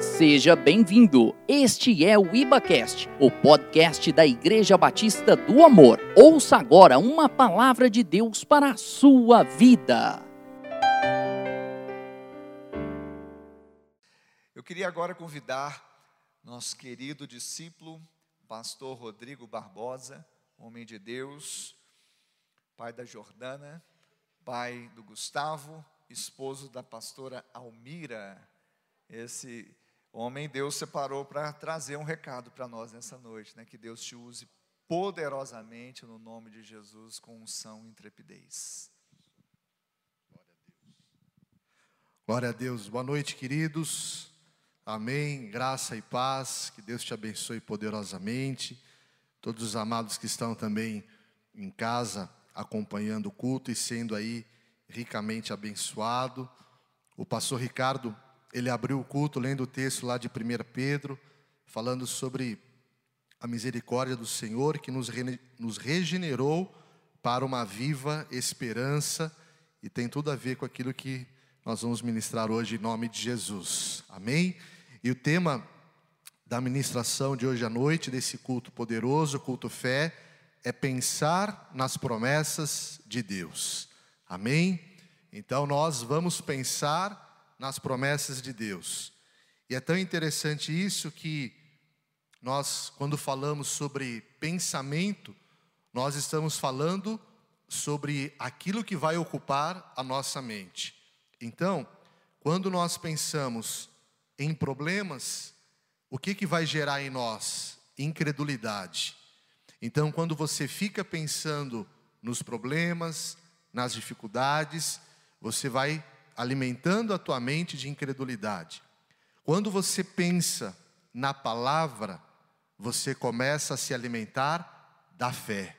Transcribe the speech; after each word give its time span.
Seja 0.00 0.54
bem-vindo. 0.54 1.34
Este 1.48 2.04
é 2.04 2.16
o 2.16 2.32
IbaCast, 2.32 3.08
o 3.18 3.32
podcast 3.32 4.12
da 4.12 4.24
Igreja 4.24 4.78
Batista 4.78 5.34
do 5.34 5.64
Amor. 5.64 5.98
Ouça 6.16 6.56
agora 6.56 7.00
uma 7.00 7.28
palavra 7.28 7.90
de 7.90 8.04
Deus 8.04 8.44
para 8.44 8.70
a 8.70 8.76
sua 8.76 9.42
vida. 9.42 10.22
Eu 14.54 14.62
queria 14.62 14.86
agora 14.86 15.16
convidar 15.16 15.84
nosso 16.44 16.76
querido 16.76 17.26
discípulo, 17.26 18.00
pastor 18.46 18.96
Rodrigo 18.96 19.48
Barbosa, 19.48 20.24
homem 20.56 20.86
de 20.86 20.96
Deus, 21.00 21.74
pai 22.76 22.92
da 22.92 23.04
Jordana, 23.04 23.84
pai 24.44 24.88
do 24.94 25.02
Gustavo, 25.02 25.84
esposo 26.08 26.68
da 26.68 26.84
pastora 26.84 27.44
Almira. 27.52 28.48
Esse 29.08 29.74
homem 30.12 30.48
Deus 30.48 30.74
separou 30.74 31.24
para 31.24 31.52
trazer 31.52 31.96
um 31.96 32.04
recado 32.04 32.50
para 32.50 32.68
nós 32.68 32.92
nessa 32.92 33.18
noite, 33.18 33.56
né? 33.56 33.64
Que 33.64 33.78
Deus 33.78 34.02
te 34.02 34.14
use 34.16 34.48
poderosamente 34.86 36.06
no 36.06 36.18
nome 36.18 36.50
de 36.50 36.62
Jesus 36.62 37.18
com 37.18 37.42
unção 37.42 37.84
e 37.84 37.90
intrepidez. 37.90 38.90
Glória 42.26 42.50
a 42.50 42.52
Deus. 42.52 42.88
Boa 42.88 43.04
noite, 43.04 43.36
queridos. 43.36 44.30
Amém. 44.84 45.50
Graça 45.50 45.96
e 45.96 46.02
paz. 46.02 46.70
Que 46.74 46.82
Deus 46.82 47.02
te 47.02 47.12
abençoe 47.12 47.60
poderosamente. 47.60 48.82
Todos 49.40 49.62
os 49.62 49.76
amados 49.76 50.18
que 50.18 50.26
estão 50.26 50.54
também 50.54 51.04
em 51.54 51.70
casa 51.70 52.30
acompanhando 52.54 53.26
o 53.26 53.32
culto 53.32 53.70
e 53.70 53.74
sendo 53.74 54.14
aí 54.14 54.46
ricamente 54.88 55.52
abençoado. 55.52 56.48
O 57.16 57.24
pastor 57.24 57.60
Ricardo 57.60 58.16
ele 58.52 58.70
abriu 58.70 59.00
o 59.00 59.04
culto 59.04 59.38
lendo 59.38 59.62
o 59.62 59.66
texto 59.66 60.06
lá 60.06 60.16
de 60.18 60.28
1 60.28 60.30
Pedro, 60.72 61.18
falando 61.66 62.06
sobre 62.06 62.58
a 63.40 63.46
misericórdia 63.46 64.16
do 64.16 64.26
Senhor 64.26 64.78
que 64.78 64.90
nos, 64.90 65.10
nos 65.58 65.76
regenerou 65.76 66.74
para 67.22 67.44
uma 67.44 67.64
viva 67.64 68.26
esperança 68.30 69.34
e 69.82 69.88
tem 69.88 70.08
tudo 70.08 70.30
a 70.30 70.36
ver 70.36 70.56
com 70.56 70.64
aquilo 70.64 70.92
que 70.94 71.26
nós 71.64 71.82
vamos 71.82 72.00
ministrar 72.00 72.50
hoje 72.50 72.76
em 72.76 72.78
nome 72.78 73.08
de 73.08 73.20
Jesus. 73.20 74.02
Amém? 74.08 74.56
E 75.04 75.10
o 75.10 75.14
tema 75.14 75.66
da 76.46 76.60
ministração 76.60 77.36
de 77.36 77.46
hoje 77.46 77.64
à 77.64 77.68
noite, 77.68 78.10
desse 78.10 78.38
culto 78.38 78.72
poderoso, 78.72 79.38
culto 79.38 79.68
fé, 79.68 80.16
é 80.64 80.72
pensar 80.72 81.70
nas 81.74 81.96
promessas 81.96 83.00
de 83.06 83.22
Deus. 83.22 83.88
Amém? 84.26 84.80
Então 85.32 85.66
nós 85.66 86.02
vamos 86.02 86.40
pensar 86.40 87.27
nas 87.58 87.78
promessas 87.78 88.40
de 88.40 88.52
Deus. 88.52 89.12
E 89.68 89.74
é 89.74 89.80
tão 89.80 89.98
interessante 89.98 90.72
isso 90.72 91.10
que 91.10 91.52
nós, 92.40 92.92
quando 92.96 93.18
falamos 93.18 93.68
sobre 93.68 94.20
pensamento, 94.38 95.34
nós 95.92 96.14
estamos 96.14 96.56
falando 96.56 97.20
sobre 97.68 98.34
aquilo 98.38 98.84
que 98.84 98.96
vai 98.96 99.16
ocupar 99.16 99.92
a 99.96 100.02
nossa 100.02 100.40
mente. 100.40 100.94
Então, 101.40 101.86
quando 102.40 102.70
nós 102.70 102.96
pensamos 102.96 103.90
em 104.38 104.54
problemas, 104.54 105.52
o 106.08 106.18
que, 106.18 106.34
que 106.34 106.46
vai 106.46 106.64
gerar 106.64 107.02
em 107.02 107.10
nós? 107.10 107.78
Incredulidade. 107.98 109.16
Então, 109.82 110.10
quando 110.10 110.34
você 110.34 110.66
fica 110.66 111.04
pensando 111.04 111.86
nos 112.22 112.42
problemas, 112.42 113.36
nas 113.72 113.92
dificuldades, 113.92 115.00
você 115.40 115.68
vai 115.68 116.02
alimentando 116.38 117.12
a 117.12 117.18
tua 117.18 117.40
mente 117.40 117.76
de 117.76 117.88
incredulidade. 117.88 118.80
Quando 119.42 119.72
você 119.72 120.04
pensa 120.04 120.78
na 121.12 121.34
palavra, 121.34 122.22
você 122.78 123.12
começa 123.12 123.74
a 123.74 123.76
se 123.76 123.92
alimentar 123.92 125.10
da 125.16 125.32
fé. 125.32 125.76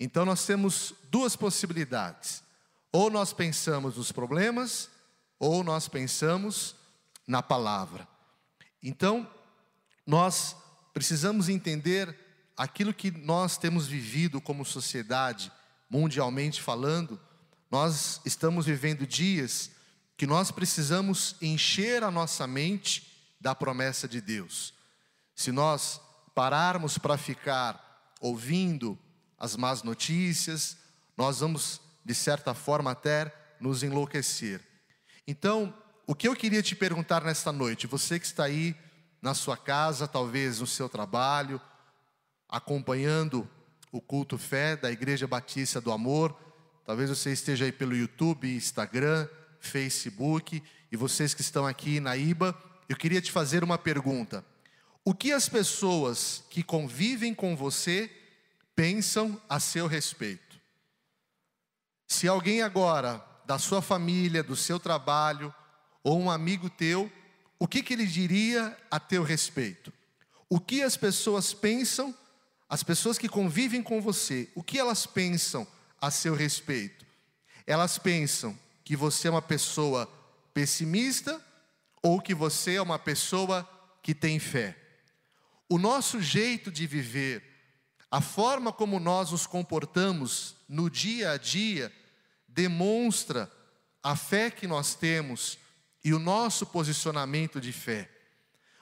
Então 0.00 0.24
nós 0.24 0.44
temos 0.44 0.92
duas 1.10 1.36
possibilidades. 1.36 2.42
Ou 2.90 3.08
nós 3.08 3.32
pensamos 3.32 3.96
nos 3.96 4.10
problemas, 4.10 4.90
ou 5.38 5.62
nós 5.62 5.88
pensamos 5.88 6.74
na 7.26 7.40
palavra. 7.42 8.06
Então, 8.82 9.28
nós 10.06 10.56
precisamos 10.92 11.48
entender 11.48 12.16
aquilo 12.56 12.94
que 12.94 13.10
nós 13.10 13.56
temos 13.56 13.86
vivido 13.86 14.40
como 14.40 14.64
sociedade, 14.64 15.50
mundialmente 15.88 16.60
falando. 16.60 17.20
Nós 17.70 18.20
estamos 18.24 18.66
vivendo 18.66 19.06
dias 19.06 19.73
que 20.16 20.26
nós 20.26 20.50
precisamos 20.50 21.36
encher 21.42 22.02
a 22.02 22.10
nossa 22.10 22.46
mente 22.46 23.36
da 23.40 23.54
promessa 23.54 24.06
de 24.06 24.20
Deus. 24.20 24.72
Se 25.34 25.50
nós 25.50 26.00
pararmos 26.34 26.98
para 26.98 27.18
ficar 27.18 28.14
ouvindo 28.20 28.98
as 29.38 29.56
más 29.56 29.82
notícias, 29.82 30.76
nós 31.16 31.40
vamos, 31.40 31.80
de 32.04 32.14
certa 32.14 32.54
forma, 32.54 32.92
até 32.92 33.32
nos 33.60 33.82
enlouquecer. 33.82 34.60
Então, 35.26 35.74
o 36.06 36.14
que 36.14 36.28
eu 36.28 36.36
queria 36.36 36.62
te 36.62 36.76
perguntar 36.76 37.24
nesta 37.24 37.50
noite, 37.50 37.86
você 37.86 38.18
que 38.18 38.26
está 38.26 38.44
aí 38.44 38.76
na 39.20 39.34
sua 39.34 39.56
casa, 39.56 40.06
talvez 40.06 40.60
no 40.60 40.66
seu 40.66 40.88
trabalho, 40.88 41.60
acompanhando 42.48 43.48
o 43.90 44.00
culto 44.00 44.36
fé 44.36 44.76
da 44.76 44.90
Igreja 44.90 45.26
Batista 45.26 45.80
do 45.80 45.92
Amor, 45.92 46.36
talvez 46.84 47.10
você 47.10 47.32
esteja 47.32 47.64
aí 47.64 47.72
pelo 47.72 47.96
YouTube, 47.96 48.54
Instagram, 48.54 49.28
Facebook 49.66 50.62
e 50.90 50.96
vocês 50.96 51.34
que 51.34 51.40
estão 51.40 51.66
aqui 51.66 52.00
na 52.00 52.16
IBA, 52.16 52.56
eu 52.88 52.96
queria 52.96 53.20
te 53.20 53.32
fazer 53.32 53.64
uma 53.64 53.78
pergunta. 53.78 54.44
O 55.04 55.14
que 55.14 55.32
as 55.32 55.48
pessoas 55.48 56.44
que 56.48 56.62
convivem 56.62 57.34
com 57.34 57.56
você 57.56 58.10
pensam 58.74 59.40
a 59.48 59.60
seu 59.60 59.86
respeito? 59.86 60.60
Se 62.06 62.28
alguém 62.28 62.62
agora 62.62 63.24
da 63.46 63.58
sua 63.58 63.82
família, 63.82 64.42
do 64.42 64.56
seu 64.56 64.78
trabalho, 64.78 65.54
ou 66.02 66.20
um 66.20 66.30
amigo 66.30 66.68
teu, 66.70 67.10
o 67.58 67.66
que, 67.66 67.82
que 67.82 67.94
ele 67.94 68.06
diria 68.06 68.76
a 68.90 69.00
teu 69.00 69.22
respeito? 69.22 69.92
O 70.48 70.60
que 70.60 70.82
as 70.82 70.96
pessoas 70.96 71.52
pensam, 71.54 72.14
as 72.68 72.82
pessoas 72.82 73.18
que 73.18 73.28
convivem 73.28 73.82
com 73.82 74.00
você, 74.00 74.50
o 74.54 74.62
que 74.62 74.78
elas 74.78 75.06
pensam 75.06 75.66
a 76.00 76.10
seu 76.10 76.34
respeito? 76.34 77.04
Elas 77.66 77.98
pensam 77.98 78.58
que 78.84 78.94
você 78.94 79.28
é 79.28 79.30
uma 79.30 79.42
pessoa 79.42 80.08
pessimista 80.52 81.42
ou 82.02 82.20
que 82.20 82.34
você 82.34 82.74
é 82.74 82.82
uma 82.82 82.98
pessoa 82.98 83.68
que 84.02 84.14
tem 84.14 84.38
fé. 84.38 84.76
O 85.68 85.78
nosso 85.78 86.20
jeito 86.20 86.70
de 86.70 86.86
viver, 86.86 87.42
a 88.10 88.20
forma 88.20 88.72
como 88.72 89.00
nós 89.00 89.30
nos 89.30 89.46
comportamos 89.46 90.56
no 90.68 90.90
dia 90.90 91.32
a 91.32 91.36
dia, 91.38 91.90
demonstra 92.46 93.50
a 94.02 94.14
fé 94.14 94.50
que 94.50 94.66
nós 94.66 94.94
temos 94.94 95.58
e 96.04 96.12
o 96.12 96.18
nosso 96.18 96.66
posicionamento 96.66 97.58
de 97.58 97.72
fé. 97.72 98.10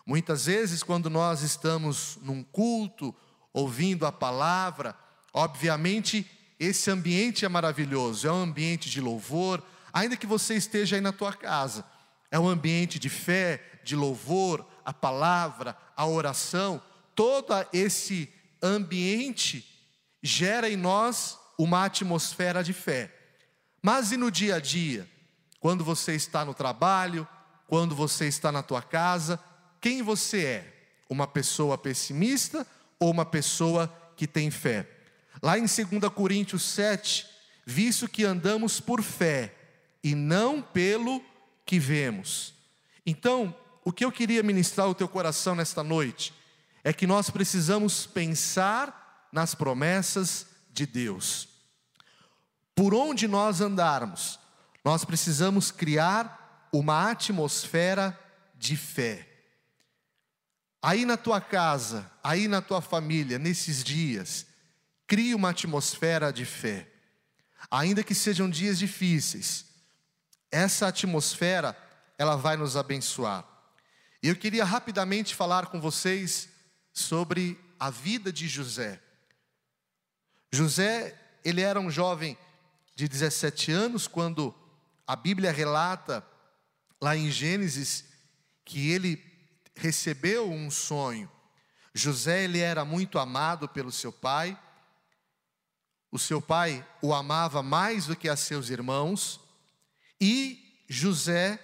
Muitas 0.04 0.46
vezes, 0.46 0.82
quando 0.82 1.08
nós 1.08 1.42
estamos 1.42 2.18
num 2.22 2.42
culto, 2.42 3.14
ouvindo 3.52 4.04
a 4.04 4.10
palavra, 4.10 4.98
obviamente 5.32 6.28
esse 6.58 6.90
ambiente 6.90 7.44
é 7.44 7.48
maravilhoso, 7.48 8.26
é 8.26 8.32
um 8.32 8.42
ambiente 8.42 8.90
de 8.90 9.00
louvor, 9.00 9.62
ainda 9.92 10.16
que 10.16 10.26
você 10.26 10.54
esteja 10.54 10.96
aí 10.96 11.02
na 11.02 11.12
tua 11.12 11.32
casa. 11.32 11.84
É 12.30 12.38
um 12.38 12.48
ambiente 12.48 12.98
de 12.98 13.08
fé, 13.08 13.62
de 13.84 13.94
louvor, 13.94 14.66
a 14.84 14.92
palavra, 14.92 15.76
a 15.96 16.06
oração, 16.06 16.82
todo 17.14 17.52
esse 17.72 18.32
ambiente 18.62 19.68
gera 20.22 20.70
em 20.70 20.76
nós 20.76 21.38
uma 21.58 21.84
atmosfera 21.84 22.62
de 22.62 22.72
fé. 22.72 23.12
Mas 23.82 24.12
e 24.12 24.16
no 24.16 24.30
dia 24.30 24.56
a 24.56 24.60
dia? 24.60 25.08
Quando 25.60 25.84
você 25.84 26.14
está 26.14 26.44
no 26.44 26.54
trabalho, 26.54 27.26
quando 27.66 27.94
você 27.94 28.26
está 28.26 28.50
na 28.50 28.62
tua 28.62 28.82
casa, 28.82 29.38
quem 29.80 30.02
você 30.02 30.44
é? 30.44 30.92
Uma 31.08 31.26
pessoa 31.26 31.76
pessimista 31.76 32.66
ou 32.98 33.10
uma 33.10 33.24
pessoa 33.24 33.92
que 34.16 34.26
tem 34.26 34.50
fé? 34.50 34.88
Lá 35.42 35.58
em 35.58 35.62
2 35.62 36.12
Coríntios 36.14 36.62
7, 36.62 37.26
visto 37.66 38.08
que 38.08 38.24
andamos 38.24 38.80
por 38.80 39.02
fé 39.02 39.54
e 40.02 40.14
não 40.14 40.60
pelo 40.60 41.22
que 41.64 41.78
vemos. 41.78 42.54
Então, 43.06 43.54
o 43.84 43.92
que 43.92 44.04
eu 44.04 44.12
queria 44.12 44.42
ministrar 44.42 44.86
ao 44.86 44.94
teu 44.94 45.08
coração 45.08 45.54
nesta 45.54 45.82
noite 45.82 46.32
é 46.84 46.92
que 46.92 47.06
nós 47.06 47.30
precisamos 47.30 48.06
pensar 48.06 49.28
nas 49.32 49.54
promessas 49.54 50.46
de 50.72 50.86
Deus. 50.86 51.48
Por 52.74 52.94
onde 52.94 53.28
nós 53.28 53.60
andarmos, 53.60 54.38
nós 54.84 55.04
precisamos 55.04 55.70
criar 55.70 56.68
uma 56.72 57.10
atmosfera 57.10 58.18
de 58.56 58.76
fé. 58.76 59.28
Aí 60.80 61.04
na 61.04 61.16
tua 61.16 61.40
casa, 61.40 62.10
aí 62.24 62.48
na 62.48 62.60
tua 62.60 62.80
família, 62.80 63.38
nesses 63.38 63.84
dias, 63.84 64.46
crie 65.06 65.34
uma 65.34 65.50
atmosfera 65.50 66.32
de 66.32 66.44
fé. 66.44 66.88
Ainda 67.70 68.02
que 68.02 68.14
sejam 68.14 68.50
dias 68.50 68.78
difíceis, 68.78 69.66
essa 70.52 70.88
atmosfera, 70.88 71.76
ela 72.18 72.36
vai 72.36 72.58
nos 72.58 72.76
abençoar. 72.76 73.48
E 74.22 74.28
eu 74.28 74.36
queria 74.36 74.64
rapidamente 74.64 75.34
falar 75.34 75.66
com 75.66 75.80
vocês 75.80 76.50
sobre 76.92 77.58
a 77.80 77.88
vida 77.88 78.30
de 78.30 78.46
José. 78.46 79.00
José, 80.52 81.18
ele 81.42 81.62
era 81.62 81.80
um 81.80 81.90
jovem 81.90 82.36
de 82.94 83.08
17 83.08 83.72
anos 83.72 84.06
quando 84.06 84.54
a 85.06 85.16
Bíblia 85.16 85.50
relata 85.50 86.24
lá 87.00 87.16
em 87.16 87.30
Gênesis 87.30 88.04
que 88.64 88.90
ele 88.90 89.20
recebeu 89.74 90.48
um 90.48 90.70
sonho. 90.70 91.30
José 91.94 92.44
ele 92.44 92.60
era 92.60 92.84
muito 92.84 93.18
amado 93.18 93.68
pelo 93.68 93.90
seu 93.90 94.12
pai. 94.12 94.56
O 96.10 96.18
seu 96.18 96.40
pai 96.42 96.86
o 97.00 97.14
amava 97.14 97.62
mais 97.62 98.06
do 98.06 98.14
que 98.14 98.28
a 98.28 98.36
seus 98.36 98.68
irmãos 98.68 99.41
e 100.24 100.84
José 100.88 101.58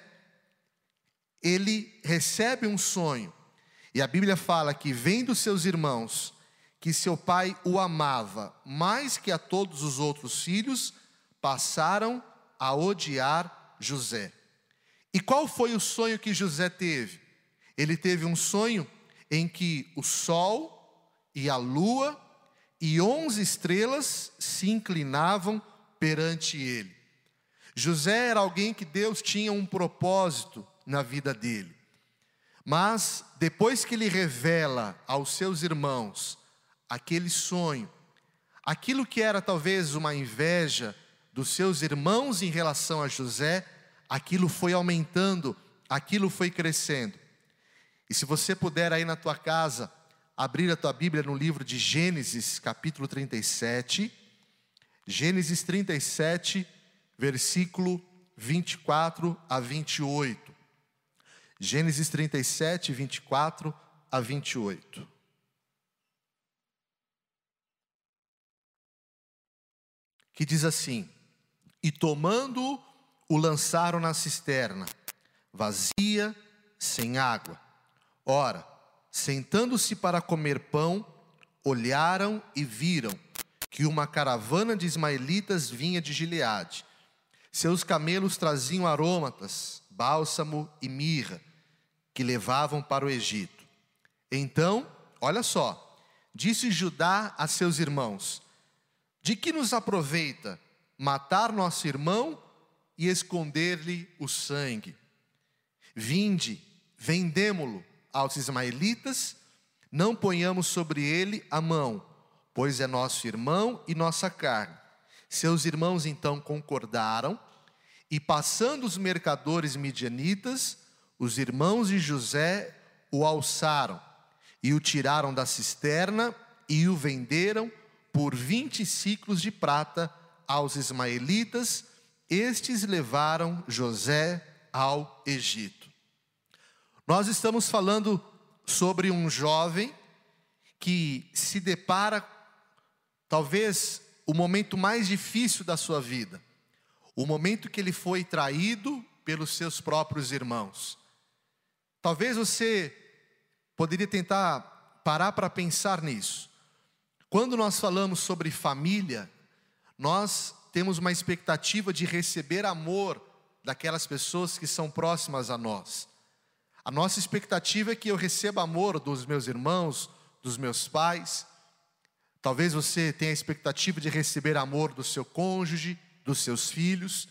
ele 1.41 2.01
recebe 2.03 2.67
um 2.67 2.77
sonho. 2.77 3.33
E 3.95 4.03
a 4.03 4.07
Bíblia 4.09 4.37
fala 4.37 4.75
que 4.75 4.93
vendo 4.93 5.33
seus 5.33 5.65
irmãos 5.65 6.35
que 6.81 6.93
seu 6.93 7.17
pai 7.17 7.57
o 7.65 7.79
amava 7.79 8.53
mais 8.67 9.17
que 9.17 9.31
a 9.31 9.39
todos 9.39 9.83
os 9.83 10.01
outros 10.01 10.43
filhos, 10.43 10.93
passaram 11.41 12.23
a 12.59 12.75
odiar 12.75 13.77
José. 13.79 14.33
E 15.15 15.21
qual 15.21 15.47
foi 15.47 15.75
o 15.75 15.81
sonho 15.81 16.19
que 16.19 16.35
José 16.35 16.69
teve? 16.69 17.21
Ele 17.77 17.97
teve 17.97 18.25
um 18.25 18.35
sonho 18.35 18.85
em 19.31 19.47
que 19.47 19.93
o 19.97 20.03
sol 20.03 21.23
e 21.33 21.49
a 21.49 21.57
lua 21.57 22.21
e 22.81 23.01
onze 23.01 23.41
estrelas 23.41 24.33
se 24.37 24.69
inclinavam 24.69 25.63
perante 26.01 26.57
ele. 26.61 26.98
José 27.79 28.31
era 28.31 28.41
alguém 28.41 28.75
que 28.75 28.85
Deus 28.85 29.23
tinha 29.23 29.53
um 29.53 29.65
propósito 29.65 30.67
na 30.85 31.01
vida 31.01 31.33
dele. 31.33 31.73
Mas 32.65 33.25
depois 33.39 33.85
que 33.85 33.95
ele 33.95 34.09
revela 34.09 35.01
aos 35.07 35.33
seus 35.33 35.63
irmãos 35.63 36.37
aquele 36.91 37.31
sonho, 37.31 37.89
aquilo 38.65 39.07
que 39.07 39.23
era 39.23 39.41
talvez 39.41 39.95
uma 39.95 40.13
inveja 40.13 40.95
dos 41.33 41.51
seus 41.51 41.83
irmãos 41.83 42.43
em 42.43 42.51
relação 42.51 43.01
a 43.01 43.07
José, 43.07 43.65
aquilo 44.09 44.49
foi 44.49 44.73
aumentando, 44.73 45.57
aquilo 45.89 46.29
foi 46.29 46.51
crescendo. 46.51 47.17
E 48.11 48.15
se 48.15 48.25
você 48.25 48.57
puder 48.57 48.93
aí 48.93 49.05
na 49.05 49.15
tua 49.15 49.37
casa 49.37 49.91
abrir 50.37 50.69
a 50.71 50.77
tua 50.77 50.93
Bíblia 50.93 51.23
no 51.23 51.37
livro 51.37 51.65
de 51.65 51.79
Gênesis, 51.79 52.59
capítulo 52.59 53.07
37, 53.07 54.13
Gênesis 55.07 55.63
37, 55.63 56.67
versículo 57.19 58.01
24 58.37 59.37
a 59.49 59.59
28. 59.59 60.55
Gênesis 61.59 62.09
37, 62.09 62.93
24 62.93 63.75
a 64.11 64.21
28. 64.21 65.07
Que 70.33 70.47
diz 70.47 70.65
assim: 70.65 71.11
E 71.83 71.91
tomando-o, 71.91 72.81
o 73.29 73.37
lançaram 73.37 73.99
na 73.99 74.15
cisterna, 74.15 74.87
vazia, 75.53 76.35
sem 76.79 77.19
água. 77.19 77.61
Ora, 78.25 78.65
sentando-se 79.11 79.97
para 79.97 80.21
comer 80.21 80.61
pão, 80.71 81.05
olharam 81.65 82.41
e 82.55 82.65
viram 82.65 83.19
que 83.69 83.85
uma 83.85 84.07
caravana 84.07 84.77
de 84.77 84.87
ismaelitas 84.87 85.69
vinha 85.69 86.01
de 86.01 86.13
Gileade. 86.13 86.85
Seus 87.51 87.83
camelos 87.83 88.37
traziam 88.37 88.87
aromatas, 88.87 89.83
bálsamo 89.91 90.71
e 90.81 90.89
mirra, 90.89 91.41
que 92.15 92.23
levavam 92.23 92.83
para 92.83 93.05
o 93.05 93.11
Egito. 93.11 93.65
Então, 94.31 94.87
olha 95.21 95.43
só, 95.43 95.97
disse 96.35 96.71
Judá 96.71 97.35
a 97.37 97.47
seus 97.47 97.79
irmãos: 97.79 98.43
De 99.23 99.35
que 99.35 99.53
nos 99.53 99.73
aproveita 99.73 100.61
matar 100.97 101.53
nosso 101.53 101.87
irmão 101.87 102.41
e 102.97 103.09
esconder-lhe 103.09 104.09
o 104.19 104.29
sangue? 104.29 104.95
Vinde, 105.95 106.63
vendemo-lo 106.97 107.85
aos 108.13 108.37
ismaelitas, 108.37 109.37
não 109.91 110.15
ponhamos 110.15 110.67
sobre 110.67 111.03
ele 111.03 111.45
a 111.51 111.61
mão, 111.61 112.05
pois 112.53 112.81
é 112.81 112.87
nosso 112.87 113.27
irmão 113.27 113.83
e 113.89 113.95
nossa 113.95 114.29
carne. 114.29 114.77
Seus 115.29 115.65
irmãos 115.65 116.07
então 116.07 116.41
concordaram, 116.41 117.39
e 118.11 118.19
passando 118.19 118.87
os 118.87 118.97
mercadores 118.97 119.77
midianitas, 119.77 120.79
os 121.19 121.37
irmãos 121.37 121.89
de 121.89 121.99
José 121.99 122.75
o 123.11 123.25
alçaram 123.25 124.01
e 124.63 124.73
o 124.73 124.81
tiraram 124.81 125.35
da 125.35 125.45
cisterna 125.45 126.35
e 126.69 126.89
o 126.89 126.97
venderam 126.97 127.71
por 128.13 128.35
vinte 128.35 128.87
ciclos 128.87 129.43
de 129.43 129.51
prata 129.51 130.13
aos 130.47 130.77
ismaelitas. 130.77 131.85
Estes 132.31 132.83
levaram 132.83 133.63
José 133.69 134.43
ao 134.73 135.23
Egito. 135.27 135.89
Nós 137.07 137.27
estamos 137.27 137.69
falando 137.69 138.23
sobre 138.67 139.11
um 139.11 139.29
jovem 139.29 139.95
que 140.79 141.31
se 141.35 141.61
depara, 141.61 142.27
talvez, 143.29 144.03
o 144.29 144.35
momento 144.35 144.77
mais 144.77 145.09
difícil 145.09 145.65
da 145.65 145.75
sua 145.75 146.03
vida, 146.03 146.39
o 147.17 147.25
momento 147.25 147.71
que 147.71 147.81
ele 147.81 147.93
foi 147.93 148.23
traído 148.23 149.03
pelos 149.25 149.57
seus 149.57 149.81
próprios 149.81 150.33
irmãos. 150.33 150.99
Talvez 152.03 152.37
você 152.37 152.95
poderia 153.75 154.07
tentar 154.07 155.01
parar 155.03 155.33
para 155.33 155.49
pensar 155.49 156.03
nisso. 156.03 156.51
Quando 157.31 157.57
nós 157.57 157.81
falamos 157.81 158.21
sobre 158.21 158.51
família, 158.51 159.31
nós 159.97 160.55
temos 160.73 160.99
uma 160.99 161.11
expectativa 161.11 161.91
de 161.91 162.05
receber 162.05 162.67
amor 162.67 163.19
daquelas 163.65 164.07
pessoas 164.07 164.59
que 164.59 164.67
são 164.67 164.91
próximas 164.91 165.49
a 165.49 165.57
nós. 165.57 166.07
A 166.85 166.91
nossa 166.91 167.19
expectativa 167.19 167.93
é 167.93 167.97
que 167.97 168.11
eu 168.11 168.17
receba 168.17 168.63
amor 168.63 169.01
dos 169.01 169.25
meus 169.25 169.47
irmãos, 169.47 170.11
dos 170.43 170.59
meus 170.59 170.87
pais. 170.87 171.47
Talvez 172.41 172.73
você 172.73 173.13
tenha 173.13 173.31
a 173.31 173.35
expectativa 173.35 174.01
de 174.01 174.09
receber 174.09 174.57
amor 174.57 174.93
do 174.93 175.03
seu 175.03 175.25
cônjuge, 175.25 175.99
dos 176.25 176.39
seus 176.39 176.71
filhos. 176.71 177.29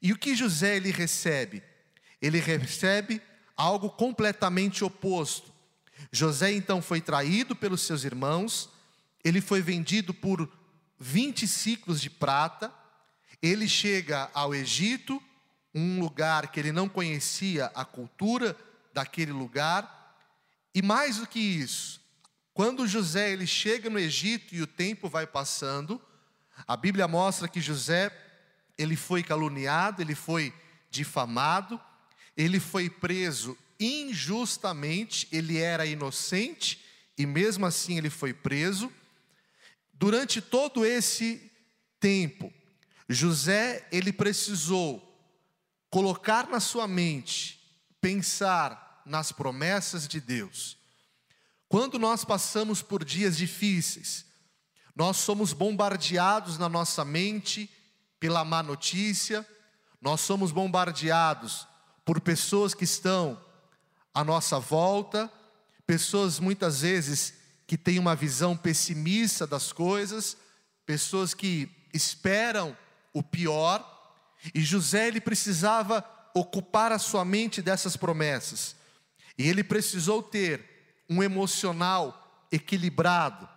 E 0.00 0.12
o 0.12 0.18
que 0.18 0.36
José 0.36 0.76
ele 0.76 0.90
recebe? 0.90 1.62
Ele 2.20 2.38
recebe 2.38 3.20
algo 3.56 3.90
completamente 3.90 4.84
oposto. 4.84 5.52
José 6.12 6.52
então 6.52 6.80
foi 6.82 7.00
traído 7.00 7.56
pelos 7.56 7.80
seus 7.80 8.04
irmãos, 8.04 8.68
ele 9.24 9.40
foi 9.40 9.62
vendido 9.62 10.12
por 10.12 10.48
20 10.98 11.46
ciclos 11.46 12.00
de 12.00 12.10
prata, 12.10 12.72
ele 13.42 13.68
chega 13.68 14.30
ao 14.32 14.54
Egito, 14.54 15.22
um 15.74 16.00
lugar 16.00 16.50
que 16.50 16.60
ele 16.60 16.72
não 16.72 16.88
conhecia 16.88 17.66
a 17.74 17.84
cultura 17.84 18.56
daquele 18.92 19.32
lugar, 19.32 20.14
e 20.74 20.82
mais 20.82 21.18
do 21.18 21.26
que 21.26 21.38
isso, 21.38 22.00
quando 22.56 22.88
José 22.88 23.34
ele 23.34 23.46
chega 23.46 23.90
no 23.90 23.98
Egito 23.98 24.54
e 24.54 24.62
o 24.62 24.66
tempo 24.66 25.10
vai 25.10 25.26
passando, 25.26 26.00
a 26.66 26.74
Bíblia 26.74 27.06
mostra 27.06 27.46
que 27.48 27.60
José 27.60 28.10
ele 28.78 28.96
foi 28.96 29.22
caluniado, 29.22 30.00
ele 30.00 30.14
foi 30.14 30.54
difamado, 30.90 31.78
ele 32.34 32.58
foi 32.58 32.88
preso 32.88 33.58
injustamente, 33.78 35.28
ele 35.30 35.58
era 35.58 35.84
inocente 35.84 36.82
e 37.18 37.26
mesmo 37.26 37.66
assim 37.66 37.98
ele 37.98 38.08
foi 38.08 38.32
preso. 38.32 38.90
Durante 39.92 40.40
todo 40.40 40.86
esse 40.86 41.52
tempo, 42.00 42.50
José 43.06 43.86
ele 43.92 44.14
precisou 44.14 45.14
colocar 45.90 46.48
na 46.48 46.58
sua 46.58 46.88
mente, 46.88 47.60
pensar 48.00 49.02
nas 49.04 49.30
promessas 49.30 50.08
de 50.08 50.22
Deus. 50.22 50.75
Quando 51.68 51.98
nós 51.98 52.24
passamos 52.24 52.82
por 52.82 53.04
dias 53.04 53.36
difíceis, 53.36 54.24
nós 54.94 55.16
somos 55.16 55.52
bombardeados 55.52 56.58
na 56.58 56.68
nossa 56.68 57.04
mente 57.04 57.70
pela 58.20 58.44
má 58.44 58.62
notícia, 58.62 59.46
nós 60.00 60.20
somos 60.20 60.52
bombardeados 60.52 61.66
por 62.04 62.20
pessoas 62.20 62.72
que 62.72 62.84
estão 62.84 63.38
à 64.14 64.22
nossa 64.22 64.58
volta, 64.58 65.30
pessoas 65.86 66.38
muitas 66.38 66.80
vezes 66.80 67.34
que 67.66 67.76
têm 67.76 67.98
uma 67.98 68.14
visão 68.14 68.56
pessimista 68.56 69.46
das 69.46 69.72
coisas, 69.72 70.36
pessoas 70.86 71.34
que 71.34 71.68
esperam 71.92 72.76
o 73.12 73.22
pior, 73.22 73.92
e 74.54 74.60
José 74.60 75.08
ele 75.08 75.20
precisava 75.20 76.04
ocupar 76.34 76.92
a 76.92 76.98
sua 76.98 77.24
mente 77.24 77.60
dessas 77.60 77.96
promessas. 77.96 78.76
E 79.36 79.48
ele 79.48 79.64
precisou 79.64 80.22
ter 80.22 80.75
um 81.08 81.22
emocional 81.22 82.46
equilibrado. 82.50 83.48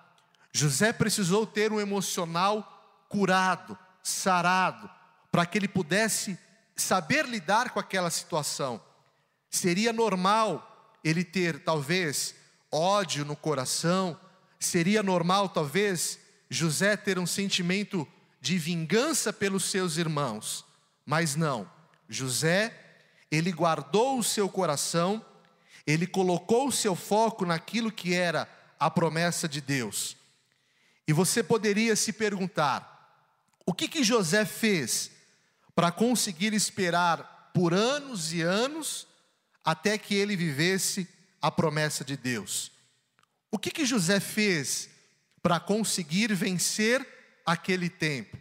José 0.51 0.91
precisou 0.91 1.45
ter 1.45 1.71
um 1.71 1.79
emocional 1.79 3.05
curado, 3.07 3.77
sarado, 4.03 4.89
para 5.31 5.45
que 5.45 5.57
ele 5.57 5.67
pudesse 5.67 6.37
saber 6.75 7.25
lidar 7.25 7.71
com 7.71 7.79
aquela 7.79 8.09
situação. 8.09 8.81
Seria 9.49 9.91
normal 9.93 10.97
ele 11.03 11.23
ter 11.23 11.63
talvez 11.63 12.35
ódio 12.71 13.25
no 13.25 13.35
coração, 13.35 14.19
seria 14.59 15.01
normal 15.01 15.49
talvez 15.49 16.19
José 16.49 16.97
ter 16.97 17.17
um 17.17 17.25
sentimento 17.25 18.07
de 18.41 18.57
vingança 18.57 19.33
pelos 19.33 19.65
seus 19.65 19.97
irmãos, 19.97 20.65
mas 21.05 21.35
não. 21.35 21.69
José, 22.07 22.73
ele 23.31 23.51
guardou 23.51 24.17
o 24.17 24.23
seu 24.23 24.49
coração, 24.49 25.23
ele 25.91 26.05
colocou 26.05 26.67
o 26.67 26.71
seu 26.71 26.95
foco 26.95 27.47
naquilo 27.47 27.91
que 27.91 28.13
era 28.13 28.47
a 28.79 28.91
promessa 28.91 29.49
de 29.49 29.59
Deus. 29.59 30.15
E 31.07 31.13
você 31.13 31.41
poderia 31.41 31.95
se 31.95 32.13
perguntar: 32.13 33.25
o 33.65 33.73
que 33.73 33.87
que 33.87 34.03
José 34.03 34.45
fez 34.45 35.09
para 35.73 35.91
conseguir 35.91 36.53
esperar 36.53 37.49
por 37.55 37.73
anos 37.73 38.31
e 38.31 38.43
anos 38.43 39.07
até 39.65 39.97
que 39.97 40.13
ele 40.13 40.35
vivesse 40.35 41.07
a 41.41 41.49
promessa 41.49 42.05
de 42.05 42.15
Deus? 42.15 42.71
O 43.49 43.57
que 43.57 43.71
que 43.71 43.83
José 43.83 44.19
fez 44.19 44.91
para 45.41 45.59
conseguir 45.59 46.31
vencer 46.35 47.05
aquele 47.43 47.89
tempo? 47.89 48.37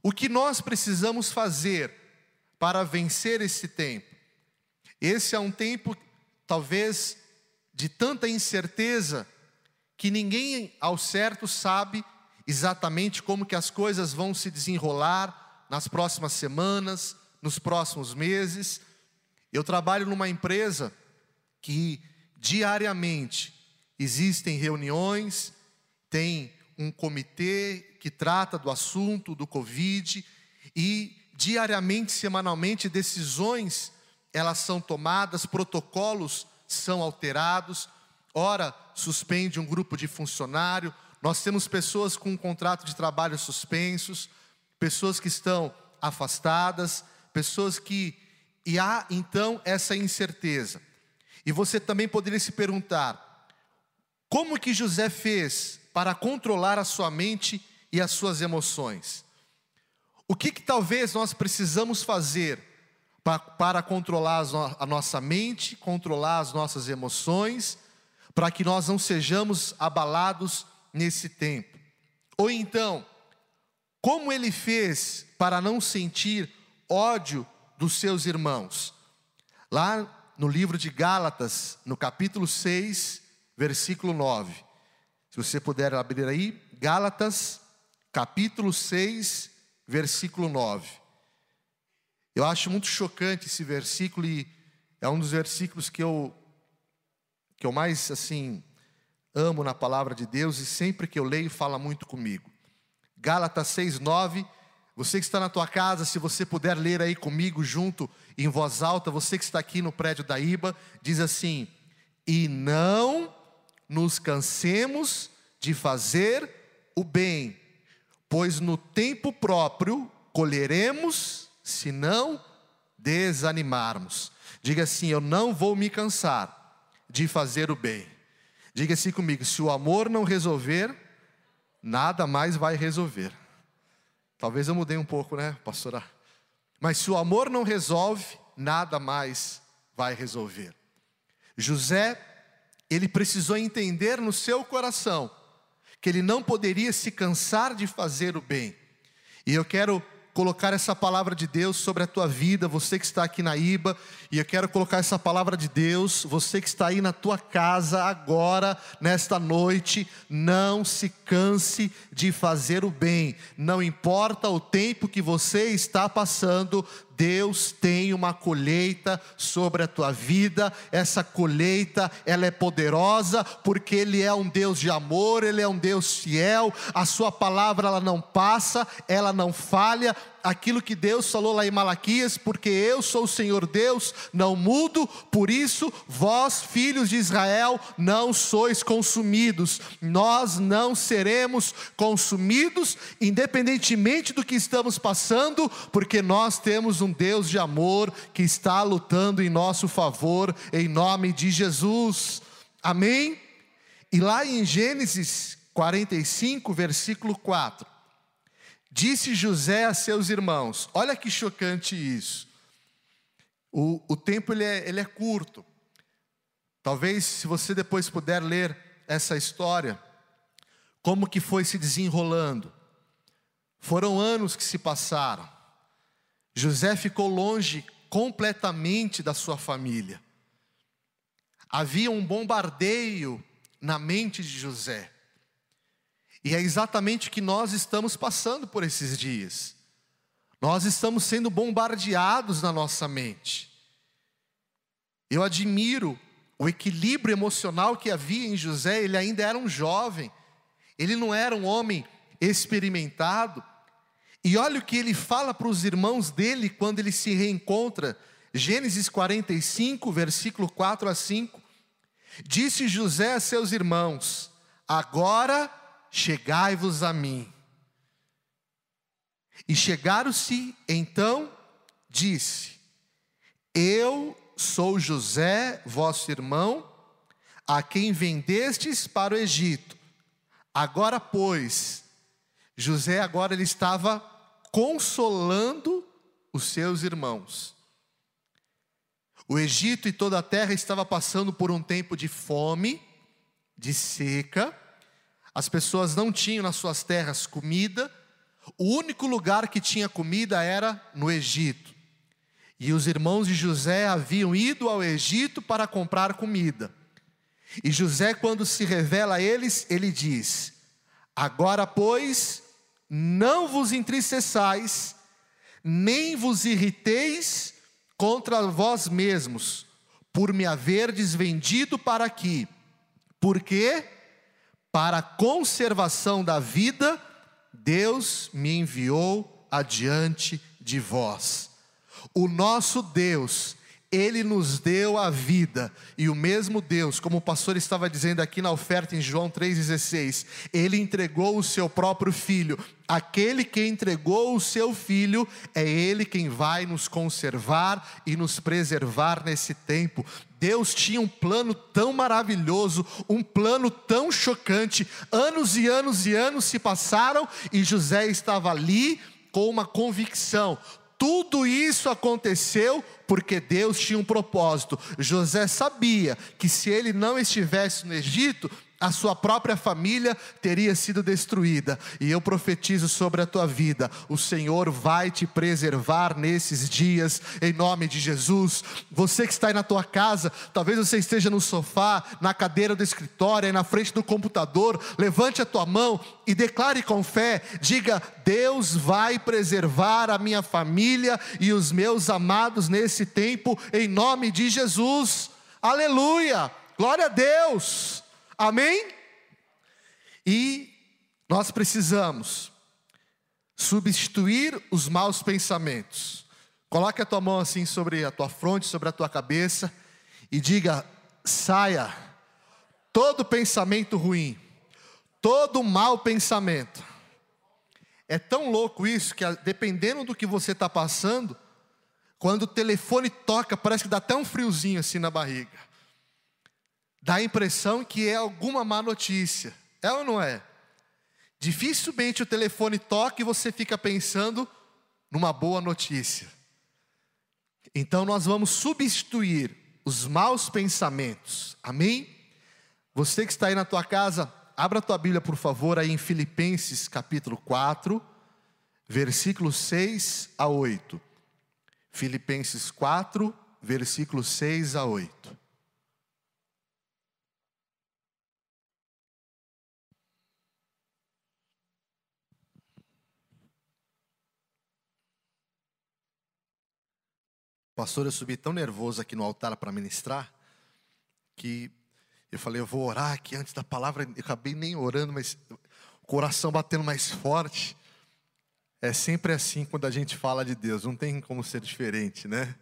O 0.00 0.12
que 0.12 0.28
nós 0.28 0.60
precisamos 0.60 1.32
fazer 1.32 1.92
para 2.60 2.84
vencer 2.84 3.40
esse 3.40 3.66
tempo? 3.66 4.14
Esse 5.00 5.34
é 5.34 5.38
um 5.40 5.50
tempo, 5.50 5.96
talvez, 6.46 7.16
de 7.72 7.88
tanta 7.88 8.28
incerteza, 8.28 9.26
que 9.96 10.10
ninguém 10.10 10.74
ao 10.80 10.98
certo 10.98 11.46
sabe 11.46 12.04
exatamente 12.46 13.22
como 13.22 13.46
que 13.46 13.54
as 13.54 13.70
coisas 13.70 14.12
vão 14.12 14.34
se 14.34 14.50
desenrolar 14.50 15.66
nas 15.70 15.88
próximas 15.88 16.32
semanas, 16.32 17.16
nos 17.40 17.58
próximos 17.58 18.14
meses. 18.14 18.80
Eu 19.52 19.64
trabalho 19.64 20.06
numa 20.06 20.28
empresa 20.28 20.92
que 21.60 22.02
diariamente 22.36 23.54
existem 23.98 24.58
reuniões, 24.58 25.52
tem 26.10 26.52
um 26.76 26.90
comitê 26.90 27.96
que 28.00 28.10
trata 28.10 28.58
do 28.58 28.70
assunto 28.70 29.34
do 29.34 29.46
Covid 29.46 30.24
e 30.76 31.16
diariamente, 31.34 32.12
semanalmente, 32.12 32.88
decisões 32.88 33.93
elas 34.34 34.58
são 34.58 34.80
tomadas, 34.80 35.46
protocolos 35.46 36.46
são 36.66 37.00
alterados. 37.00 37.88
Ora, 38.34 38.74
suspende 38.94 39.60
um 39.60 39.64
grupo 39.64 39.96
de 39.96 40.08
funcionário. 40.08 40.92
Nós 41.22 41.42
temos 41.42 41.68
pessoas 41.68 42.16
com 42.16 42.30
um 42.30 42.36
contrato 42.36 42.84
de 42.84 42.96
trabalho 42.96 43.38
suspensos, 43.38 44.28
pessoas 44.78 45.20
que 45.20 45.28
estão 45.28 45.72
afastadas, 46.02 47.04
pessoas 47.32 47.78
que 47.78 48.18
e 48.66 48.78
há 48.78 49.06
então 49.08 49.60
essa 49.64 49.94
incerteza. 49.94 50.82
E 51.46 51.52
você 51.52 51.78
também 51.78 52.08
poderia 52.08 52.40
se 52.40 52.52
perguntar: 52.52 53.46
como 54.28 54.58
que 54.58 54.74
José 54.74 55.08
fez 55.08 55.80
para 55.92 56.14
controlar 56.14 56.78
a 56.78 56.84
sua 56.84 57.10
mente 57.10 57.64
e 57.92 58.00
as 58.00 58.10
suas 58.10 58.40
emoções. 58.40 59.24
O 60.26 60.34
que, 60.34 60.50
que 60.50 60.62
talvez 60.62 61.14
nós 61.14 61.32
precisamos 61.32 62.02
fazer 62.02 62.73
para, 63.24 63.82
controlar 63.82 64.44
a 64.78 64.84
nossa 64.84 65.18
mente, 65.18 65.76
controlar 65.76 66.40
as 66.40 66.52
nossas 66.52 66.90
emoções, 66.90 67.78
para 68.34 68.50
que 68.50 68.62
nós 68.62 68.86
não 68.86 68.98
sejamos 68.98 69.74
abalados 69.78 70.66
nesse 70.92 71.30
tempo? 71.30 71.78
Ou 72.36 72.50
então, 72.50 73.04
como 74.02 74.30
ele 74.30 74.52
fez 74.52 75.26
para 75.38 75.62
não 75.62 75.80
sentir 75.80 76.52
ódio 76.86 77.46
dos 77.78 77.94
seus 77.94 78.26
irmãos? 78.26 78.92
Lá 79.72 80.06
no 80.36 80.46
livro 80.46 80.76
de 80.76 80.90
Gálatas, 80.90 81.78
no 81.86 81.96
capítulo 81.96 82.46
6, 82.46 83.22
versículo 83.56 84.12
9. 84.12 84.52
Se 85.30 85.36
você 85.38 85.58
puder 85.58 85.94
abrir 85.94 86.28
aí, 86.28 86.62
Gálatas, 86.74 87.60
capítulo 88.12 88.72
6, 88.72 89.50
versículo 89.88 90.48
9. 90.48 91.03
Eu 92.34 92.44
acho 92.44 92.68
muito 92.68 92.88
chocante 92.88 93.46
esse 93.46 93.62
versículo 93.62 94.26
e 94.26 94.46
é 95.00 95.08
um 95.08 95.18
dos 95.18 95.30
versículos 95.30 95.88
que 95.88 96.02
eu 96.02 96.34
que 97.56 97.64
eu 97.64 97.70
mais 97.70 98.10
assim 98.10 98.62
amo 99.32 99.62
na 99.62 99.72
palavra 99.72 100.14
de 100.14 100.26
Deus 100.26 100.58
e 100.58 100.66
sempre 100.66 101.06
que 101.06 101.18
eu 101.18 101.24
leio 101.24 101.48
fala 101.48 101.78
muito 101.78 102.06
comigo. 102.06 102.50
Gálatas 103.16 103.68
6:9. 103.68 104.44
Você 104.96 105.18
que 105.18 105.24
está 105.24 105.40
na 105.40 105.48
tua 105.48 105.66
casa, 105.66 106.04
se 106.04 106.20
você 106.20 106.46
puder 106.46 106.76
ler 106.76 107.02
aí 107.02 107.16
comigo 107.16 107.64
junto 107.64 108.08
em 108.38 108.46
voz 108.46 108.80
alta, 108.82 109.10
você 109.10 109.36
que 109.36 109.44
está 109.44 109.58
aqui 109.58 109.82
no 109.82 109.90
prédio 109.90 110.24
da 110.24 110.38
IBA, 110.38 110.76
diz 111.02 111.20
assim: 111.20 111.68
"E 112.26 112.48
não 112.48 113.34
nos 113.88 114.18
cansemos 114.18 115.30
de 115.60 115.72
fazer 115.72 116.50
o 116.96 117.04
bem, 117.04 117.58
pois 118.28 118.60
no 118.60 118.76
tempo 118.76 119.32
próprio 119.32 120.10
colheremos, 120.32 121.43
se 121.64 121.90
não 121.90 122.40
desanimarmos. 122.96 124.30
Diga 124.62 124.84
assim: 124.84 125.08
Eu 125.08 125.20
não 125.20 125.52
vou 125.52 125.74
me 125.74 125.90
cansar 125.90 126.78
de 127.08 127.26
fazer 127.26 127.70
o 127.70 127.76
bem. 127.76 128.06
Diga 128.74 128.94
assim 128.94 129.10
comigo: 129.10 129.44
se 129.44 129.60
o 129.62 129.70
amor 129.70 130.10
não 130.10 130.22
resolver, 130.22 130.94
nada 131.82 132.26
mais 132.26 132.54
vai 132.54 132.76
resolver. 132.76 133.32
Talvez 134.38 134.68
eu 134.68 134.74
mudei 134.74 134.98
um 134.98 135.04
pouco, 135.04 135.36
né, 135.36 135.56
pastora? 135.64 136.04
Mas 136.78 136.98
se 136.98 137.10
o 137.10 137.16
amor 137.16 137.48
não 137.48 137.62
resolve, 137.62 138.38
nada 138.56 139.00
mais 139.00 139.62
vai 139.96 140.14
resolver. 140.14 140.74
José 141.56 142.20
ele 142.90 143.08
precisou 143.08 143.56
entender 143.56 144.20
no 144.20 144.32
seu 144.32 144.64
coração 144.64 145.30
que 146.00 146.10
ele 146.10 146.20
não 146.20 146.42
poderia 146.42 146.92
se 146.92 147.10
cansar 147.10 147.74
de 147.74 147.86
fazer 147.86 148.36
o 148.36 148.42
bem. 148.42 148.76
E 149.46 149.54
eu 149.54 149.64
quero 149.64 150.02
colocar 150.34 150.72
essa 150.72 150.96
palavra 150.96 151.32
de 151.32 151.46
Deus 151.46 151.76
sobre 151.76 152.02
a 152.02 152.08
tua 152.08 152.26
vida, 152.26 152.66
você 152.66 152.98
que 152.98 153.04
está 153.04 153.22
aqui 153.22 153.40
na 153.40 153.56
IBA, 153.56 153.96
e 154.32 154.38
eu 154.38 154.44
quero 154.44 154.68
colocar 154.68 154.98
essa 154.98 155.16
palavra 155.16 155.56
de 155.56 155.68
Deus, 155.68 156.26
você 156.28 156.60
que 156.60 156.66
está 156.66 156.88
aí 156.88 157.00
na 157.00 157.12
tua 157.12 157.38
casa 157.38 158.02
agora, 158.02 158.76
nesta 159.00 159.38
noite, 159.38 160.08
não 160.28 160.84
se 160.84 161.08
canse 161.24 161.90
de 162.12 162.32
fazer 162.32 162.84
o 162.84 162.90
bem, 162.90 163.36
não 163.56 163.80
importa 163.80 164.48
o 164.48 164.58
tempo 164.58 165.06
que 165.06 165.22
você 165.22 165.70
está 165.70 166.08
passando, 166.08 166.84
Deus 167.16 167.72
tem 167.72 168.12
uma 168.12 168.32
colheita 168.32 169.20
sobre 169.36 169.82
a 169.82 169.88
tua 169.88 170.12
vida. 170.12 170.72
Essa 170.90 171.22
colheita, 171.22 172.10
ela 172.26 172.46
é 172.46 172.50
poderosa, 172.50 173.44
porque 173.44 173.96
ele 173.96 174.22
é 174.22 174.32
um 174.32 174.48
Deus 174.48 174.78
de 174.78 174.90
amor, 174.90 175.44
ele 175.44 175.60
é 175.62 175.68
um 175.68 175.78
Deus 175.78 176.18
fiel. 176.18 176.72
A 176.92 177.04
sua 177.04 177.30
palavra 177.30 177.88
ela 177.88 178.00
não 178.00 178.20
passa, 178.20 178.86
ela 179.08 179.32
não 179.32 179.52
falha. 179.52 180.14
Aquilo 180.44 180.82
que 180.82 180.94
Deus 180.94 181.30
falou 181.30 181.54
lá 181.54 181.66
em 181.66 181.70
Malaquias, 181.70 182.36
porque 182.36 182.68
eu 182.68 183.00
sou 183.00 183.24
o 183.24 183.28
Senhor 183.28 183.66
Deus, 183.66 184.14
não 184.30 184.54
mudo, 184.54 185.06
por 185.32 185.48
isso 185.48 185.90
vós, 186.06 186.62
filhos 186.62 187.08
de 187.08 187.16
Israel, 187.16 187.80
não 187.96 188.30
sois 188.30 188.82
consumidos. 188.82 189.80
Nós 190.02 190.58
não 190.58 190.94
seremos 190.94 191.74
consumidos, 191.96 192.98
independentemente 193.18 194.34
do 194.34 194.44
que 194.44 194.54
estamos 194.54 194.98
passando, 194.98 195.70
porque 195.90 196.20
nós 196.20 196.58
temos 196.58 197.00
um 197.00 197.10
Deus 197.10 197.48
de 197.48 197.58
amor 197.58 198.12
que 198.34 198.42
está 198.42 198.82
lutando 198.82 199.42
em 199.42 199.48
nosso 199.48 199.88
favor, 199.88 200.54
em 200.72 200.86
nome 200.88 201.32
de 201.32 201.50
Jesus. 201.50 202.42
Amém? 202.82 203.40
E 204.12 204.20
lá 204.20 204.44
em 204.44 204.64
Gênesis 204.64 205.58
45, 205.72 206.72
versículo 206.72 207.36
4, 207.36 207.93
disse 208.94 209.34
José 209.34 209.84
a 209.86 209.92
seus 209.92 210.30
irmãos: 210.30 210.88
olha 210.94 211.16
que 211.16 211.28
chocante 211.28 211.96
isso. 211.96 212.48
O, 213.72 214.00
o 214.08 214.16
tempo 214.16 214.52
ele 214.52 214.62
é, 214.62 214.88
ele 214.88 215.00
é 215.00 215.04
curto. 215.04 215.66
Talvez, 216.80 217.24
se 217.24 217.46
você 217.48 217.74
depois 217.74 218.08
puder 218.08 218.40
ler 218.40 218.78
essa 219.08 219.36
história, 219.36 220.00
como 221.02 221.28
que 221.28 221.40
foi 221.40 221.64
se 221.64 221.76
desenrolando. 221.76 222.72
Foram 223.80 224.20
anos 224.20 224.54
que 224.54 224.62
se 224.62 224.78
passaram. 224.78 225.46
José 226.54 226.94
ficou 226.94 227.28
longe 227.28 227.84
completamente 228.08 229.22
da 229.22 229.34
sua 229.34 229.58
família. 229.58 230.22
Havia 231.68 232.10
um 232.10 232.24
bombardeio 232.24 233.42
na 233.80 233.98
mente 233.98 234.40
de 234.40 234.56
José. 234.56 235.10
E 236.44 236.54
é 236.54 236.60
exatamente 236.60 237.30
que 237.30 237.40
nós 237.40 237.72
estamos 237.72 238.16
passando 238.16 238.66
por 238.66 238.82
esses 238.82 239.18
dias. 239.18 239.74
Nós 240.60 240.84
estamos 240.84 241.24
sendo 241.24 241.48
bombardeados 241.48 242.60
na 242.60 242.72
nossa 242.72 243.08
mente. 243.08 243.70
Eu 245.30 245.42
admiro 245.42 246.18
o 246.58 246.68
equilíbrio 246.68 247.32
emocional 247.32 247.96
que 247.96 248.10
havia 248.10 248.46
em 248.46 248.56
José, 248.56 249.02
ele 249.02 249.16
ainda 249.16 249.42
era 249.42 249.58
um 249.58 249.68
jovem, 249.68 250.30
ele 250.98 251.16
não 251.16 251.34
era 251.34 251.56
um 251.56 251.64
homem 251.64 252.04
experimentado, 252.40 253.62
e 254.44 254.56
olha 254.58 254.78
o 254.78 254.84
que 254.84 254.96
ele 254.96 255.14
fala 255.14 255.54
para 255.54 255.66
os 255.66 255.84
irmãos 255.84 256.30
dele 256.30 256.68
quando 256.68 256.98
ele 256.98 257.10
se 257.10 257.32
reencontra 257.34 258.16
Gênesis 258.52 259.08
45, 259.08 260.12
versículo 260.12 260.70
4 260.70 261.08
a 261.08 261.14
5. 261.14 261.60
Disse 262.46 262.86
José 262.86 263.32
a 263.32 263.40
seus 263.40 263.72
irmãos: 263.72 264.52
Agora 264.86 265.70
chegai-vos 266.14 267.02
a 267.02 267.12
mim. 267.12 267.52
E 269.66 269.74
chegaram-se, 269.74 270.74
então 270.88 271.50
disse: 272.08 272.78
Eu 273.74 274.36
sou 274.56 275.00
José, 275.00 275.82
vosso 275.84 276.30
irmão, 276.30 276.88
a 277.66 277.82
quem 277.82 278.12
vendestes 278.12 279.08
para 279.08 279.34
o 279.34 279.36
Egito. 279.36 279.96
Agora, 280.72 281.18
pois, 281.18 282.04
José 282.76 283.20
agora 283.20 283.52
ele 283.52 283.64
estava 283.64 284.20
consolando 284.70 286.06
os 286.52 286.62
seus 286.62 287.02
irmãos. 287.02 287.74
O 289.48 289.58
Egito 289.58 290.06
e 290.06 290.12
toda 290.12 290.38
a 290.38 290.42
terra 290.42 290.72
estava 290.72 291.04
passando 291.04 291.52
por 291.52 291.72
um 291.72 291.82
tempo 291.82 292.16
de 292.16 292.28
fome, 292.28 293.02
de 293.76 293.92
seca. 293.92 294.83
As 295.54 295.68
pessoas 295.68 296.16
não 296.16 296.32
tinham 296.32 296.62
nas 296.62 296.76
suas 296.76 297.02
terras 297.02 297.46
comida. 297.46 298.10
O 298.76 298.96
único 298.96 299.26
lugar 299.26 299.68
que 299.68 299.80
tinha 299.80 300.08
comida 300.08 300.62
era 300.62 301.00
no 301.14 301.30
Egito. 301.30 301.94
E 302.80 302.92
os 302.92 303.06
irmãos 303.06 303.46
de 303.46 303.54
José 303.54 304.06
haviam 304.06 304.54
ido 304.54 304.88
ao 304.88 305.02
Egito 305.02 305.62
para 305.62 305.86
comprar 305.86 306.34
comida. 306.34 306.92
E 307.82 307.90
José, 307.90 308.34
quando 308.34 308.66
se 308.66 308.84
revela 308.84 309.36
a 309.36 309.40
eles, 309.40 309.86
ele 309.88 310.10
diz: 310.10 310.72
Agora, 311.34 311.86
pois, 311.86 312.62
não 313.08 313.68
vos 313.68 313.92
entristeçais, 313.92 315.14
nem 315.82 316.36
vos 316.36 316.64
irriteis 316.64 317.74
contra 318.16 318.66
vós 318.66 319.08
mesmos, 319.08 319.86
por 320.32 320.52
me 320.52 320.66
haverdes 320.66 321.34
vendido 321.34 321.98
para 321.98 322.24
aqui. 322.24 322.68
Porque, 323.40 324.04
para 324.94 325.18
a 325.18 325.22
conservação 325.22 326.44
da 326.44 326.60
vida, 326.60 327.20
Deus 327.72 328.48
me 328.54 328.78
enviou 328.78 329.66
adiante 329.68 330.62
de 330.80 331.00
vós. 331.00 331.68
O 332.32 332.46
nosso 332.46 333.02
Deus, 333.02 333.74
ele 334.14 334.44
nos 334.44 334.78
deu 334.78 335.18
a 335.18 335.30
vida, 335.30 335.92
e 336.16 336.28
o 336.28 336.34
mesmo 336.34 336.80
Deus, 336.80 337.18
como 337.18 337.38
o 337.38 337.40
pastor 337.40 337.76
estava 337.76 338.08
dizendo 338.08 338.40
aqui 338.40 338.62
na 338.62 338.70
oferta 338.70 339.16
em 339.16 339.20
João 339.20 339.50
3,16, 339.50 340.46
ele 340.72 340.96
entregou 340.96 341.58
o 341.58 341.62
seu 341.62 341.88
próprio 341.88 342.32
filho. 342.32 342.78
Aquele 343.06 343.64
que 343.64 343.86
entregou 343.86 344.56
o 344.56 344.60
seu 344.60 344.94
filho, 344.94 345.46
é 345.74 345.86
ele 345.86 346.24
quem 346.24 346.48
vai 346.48 346.86
nos 346.86 347.08
conservar 347.08 348.22
e 348.26 348.36
nos 348.36 348.58
preservar 348.58 349.42
nesse 349.44 349.74
tempo. 349.74 350.24
Deus 350.58 350.94
tinha 350.94 351.20
um 351.20 351.28
plano 351.28 351.74
tão 351.74 352.12
maravilhoso, 352.12 353.06
um 353.28 353.42
plano 353.42 353.90
tão 353.90 354.32
chocante. 354.32 355.06
Anos 355.30 355.76
e 355.76 355.86
anos 355.86 356.26
e 356.26 356.34
anos 356.34 356.64
se 356.64 356.78
passaram 356.78 357.46
e 357.70 357.84
José 357.84 358.26
estava 358.26 358.70
ali 358.70 359.20
com 359.52 359.68
uma 359.68 359.84
convicção: 359.86 360.78
tudo 361.18 361.66
isso 361.66 362.08
aconteceu 362.08 363.02
porque 363.26 363.60
Deus 363.60 363.98
tinha 363.98 364.18
um 364.18 364.24
propósito. 364.24 364.98
José 365.18 365.66
sabia 365.66 366.36
que 366.58 366.68
se 366.68 366.90
ele 366.90 367.12
não 367.12 367.38
estivesse 367.38 368.06
no 368.06 368.14
Egito, 368.14 368.70
a 369.04 369.12
sua 369.12 369.36
própria 369.36 369.76
família 369.76 370.34
teria 370.62 370.94
sido 370.94 371.22
destruída. 371.22 371.98
E 372.18 372.30
eu 372.30 372.40
profetizo 372.40 373.06
sobre 373.06 373.42
a 373.42 373.46
tua 373.46 373.66
vida: 373.66 374.10
o 374.30 374.38
Senhor 374.38 374.90
vai 374.90 375.30
te 375.30 375.46
preservar 375.46 376.38
nesses 376.38 376.88
dias, 376.88 377.42
em 377.60 377.72
nome 377.72 378.08
de 378.08 378.18
Jesus. 378.18 378.82
Você 379.10 379.46
que 379.46 379.52
está 379.52 379.68
aí 379.68 379.74
na 379.74 379.82
tua 379.82 380.02
casa, 380.02 380.50
talvez 380.72 380.96
você 380.96 381.18
esteja 381.18 381.50
no 381.50 381.60
sofá, 381.60 382.24
na 382.40 382.54
cadeira 382.54 382.96
do 382.96 383.02
escritório, 383.02 383.66
aí 383.66 383.72
na 383.72 383.84
frente 383.84 384.14
do 384.14 384.22
computador, 384.22 384.98
levante 385.18 385.60
a 385.60 385.66
tua 385.66 385.84
mão 385.84 386.18
e 386.46 386.54
declare 386.54 387.02
com 387.02 387.22
fé: 387.22 387.60
diga, 387.82 388.22
Deus 388.42 388.96
vai 388.96 389.38
preservar 389.38 390.30
a 390.30 390.38
minha 390.38 390.62
família 390.62 391.38
e 391.60 391.74
os 391.74 391.92
meus 391.92 392.30
amados 392.30 392.88
nesse 392.88 393.26
tempo, 393.26 393.78
em 393.92 394.08
nome 394.08 394.50
de 394.50 394.70
Jesus. 394.70 395.50
Aleluia! 395.82 396.70
Glória 396.96 397.26
a 397.26 397.28
Deus! 397.28 398.13
Amém? 398.56 399.12
E 400.46 400.92
nós 401.48 401.70
precisamos 401.70 402.72
substituir 403.76 404.80
os 404.90 405.08
maus 405.08 405.42
pensamentos. 405.42 406.46
Coloque 406.88 407.22
a 407.22 407.26
tua 407.26 407.40
mão 407.40 407.58
assim 407.58 407.84
sobre 407.84 408.24
a 408.24 408.30
tua 408.30 408.48
fronte, 408.48 408.86
sobre 408.86 409.08
a 409.08 409.12
tua 409.12 409.28
cabeça 409.28 409.92
e 410.50 410.60
diga: 410.60 411.04
saia 411.44 412.14
todo 413.12 413.44
pensamento 413.44 414.16
ruim, 414.16 414.58
todo 415.40 415.82
mau 415.82 416.18
pensamento. 416.18 417.02
É 418.28 418.38
tão 418.38 418.70
louco 418.70 419.06
isso 419.06 419.34
que, 419.34 419.44
dependendo 419.64 420.24
do 420.24 420.34
que 420.34 420.46
você 420.46 420.72
está 420.72 420.88
passando, 420.88 421.56
quando 422.38 422.62
o 422.62 422.66
telefone 422.66 423.28
toca, 423.28 423.76
parece 423.76 424.04
que 424.04 424.08
dá 424.08 424.16
até 424.16 424.34
um 424.34 424.44
friozinho 424.44 425.00
assim 425.00 425.18
na 425.18 425.30
barriga 425.30 425.83
dá 427.24 427.36
a 427.36 427.42
impressão 427.42 428.04
que 428.04 428.28
é 428.28 428.36
alguma 428.36 428.84
má 428.84 429.02
notícia. 429.02 429.74
É 430.02 430.12
ou 430.12 430.22
não 430.22 430.40
é? 430.40 430.62
Dificilmente 431.58 432.42
o 432.42 432.46
telefone 432.46 432.98
toca 432.98 433.40
e 433.40 433.44
você 433.44 433.72
fica 433.72 433.96
pensando 433.96 434.68
numa 435.30 435.50
boa 435.50 435.80
notícia. 435.80 436.46
Então 437.94 438.26
nós 438.26 438.44
vamos 438.44 438.68
substituir 438.68 439.74
os 440.04 440.26
maus 440.26 440.68
pensamentos. 440.68 441.78
Amém? 441.82 442.28
Você 443.14 443.46
que 443.46 443.52
está 443.52 443.68
aí 443.68 443.74
na 443.74 443.86
tua 443.86 444.04
casa, 444.04 444.52
abra 444.76 444.98
a 444.98 445.02
tua 445.02 445.16
Bíblia, 445.16 445.40
por 445.40 445.56
favor, 445.56 445.98
aí 445.98 446.10
em 446.10 446.18
Filipenses 446.18 447.08
capítulo 447.08 447.56
4, 447.56 448.22
versículos 449.08 449.76
6 449.76 450.50
a 450.58 450.66
8. 450.66 451.18
Filipenses 452.12 452.90
4, 452.90 453.54
versículos 453.80 454.46
6 454.48 454.94
a 454.94 455.06
8. 455.06 455.63
Pastor, 467.94 468.26
eu 468.26 468.32
subi 468.32 468.56
tão 468.56 468.72
nervoso 468.72 469.22
aqui 469.22 469.36
no 469.36 469.44
altar 469.44 469.76
para 469.76 469.92
ministrar, 469.92 470.52
que 471.54 471.92
eu 472.50 472.58
falei, 472.58 472.80
eu 472.80 472.86
vou 472.86 473.06
orar 473.06 473.32
aqui 473.32 473.54
antes 473.54 473.72
da 473.72 473.84
palavra, 473.84 474.24
eu 474.24 474.40
acabei 474.40 474.74
nem 474.74 474.96
orando, 474.96 475.32
mas 475.32 475.56
o 475.70 476.26
coração 476.26 476.72
batendo 476.72 477.04
mais 477.04 477.30
forte. 477.30 477.96
É 479.00 479.12
sempre 479.12 479.52
assim 479.52 479.84
quando 479.84 480.06
a 480.06 480.10
gente 480.10 480.36
fala 480.36 480.64
de 480.64 480.74
Deus, 480.74 481.04
não 481.04 481.14
tem 481.14 481.40
como 481.40 481.62
ser 481.62 481.80
diferente, 481.80 482.48
né? 482.48 482.74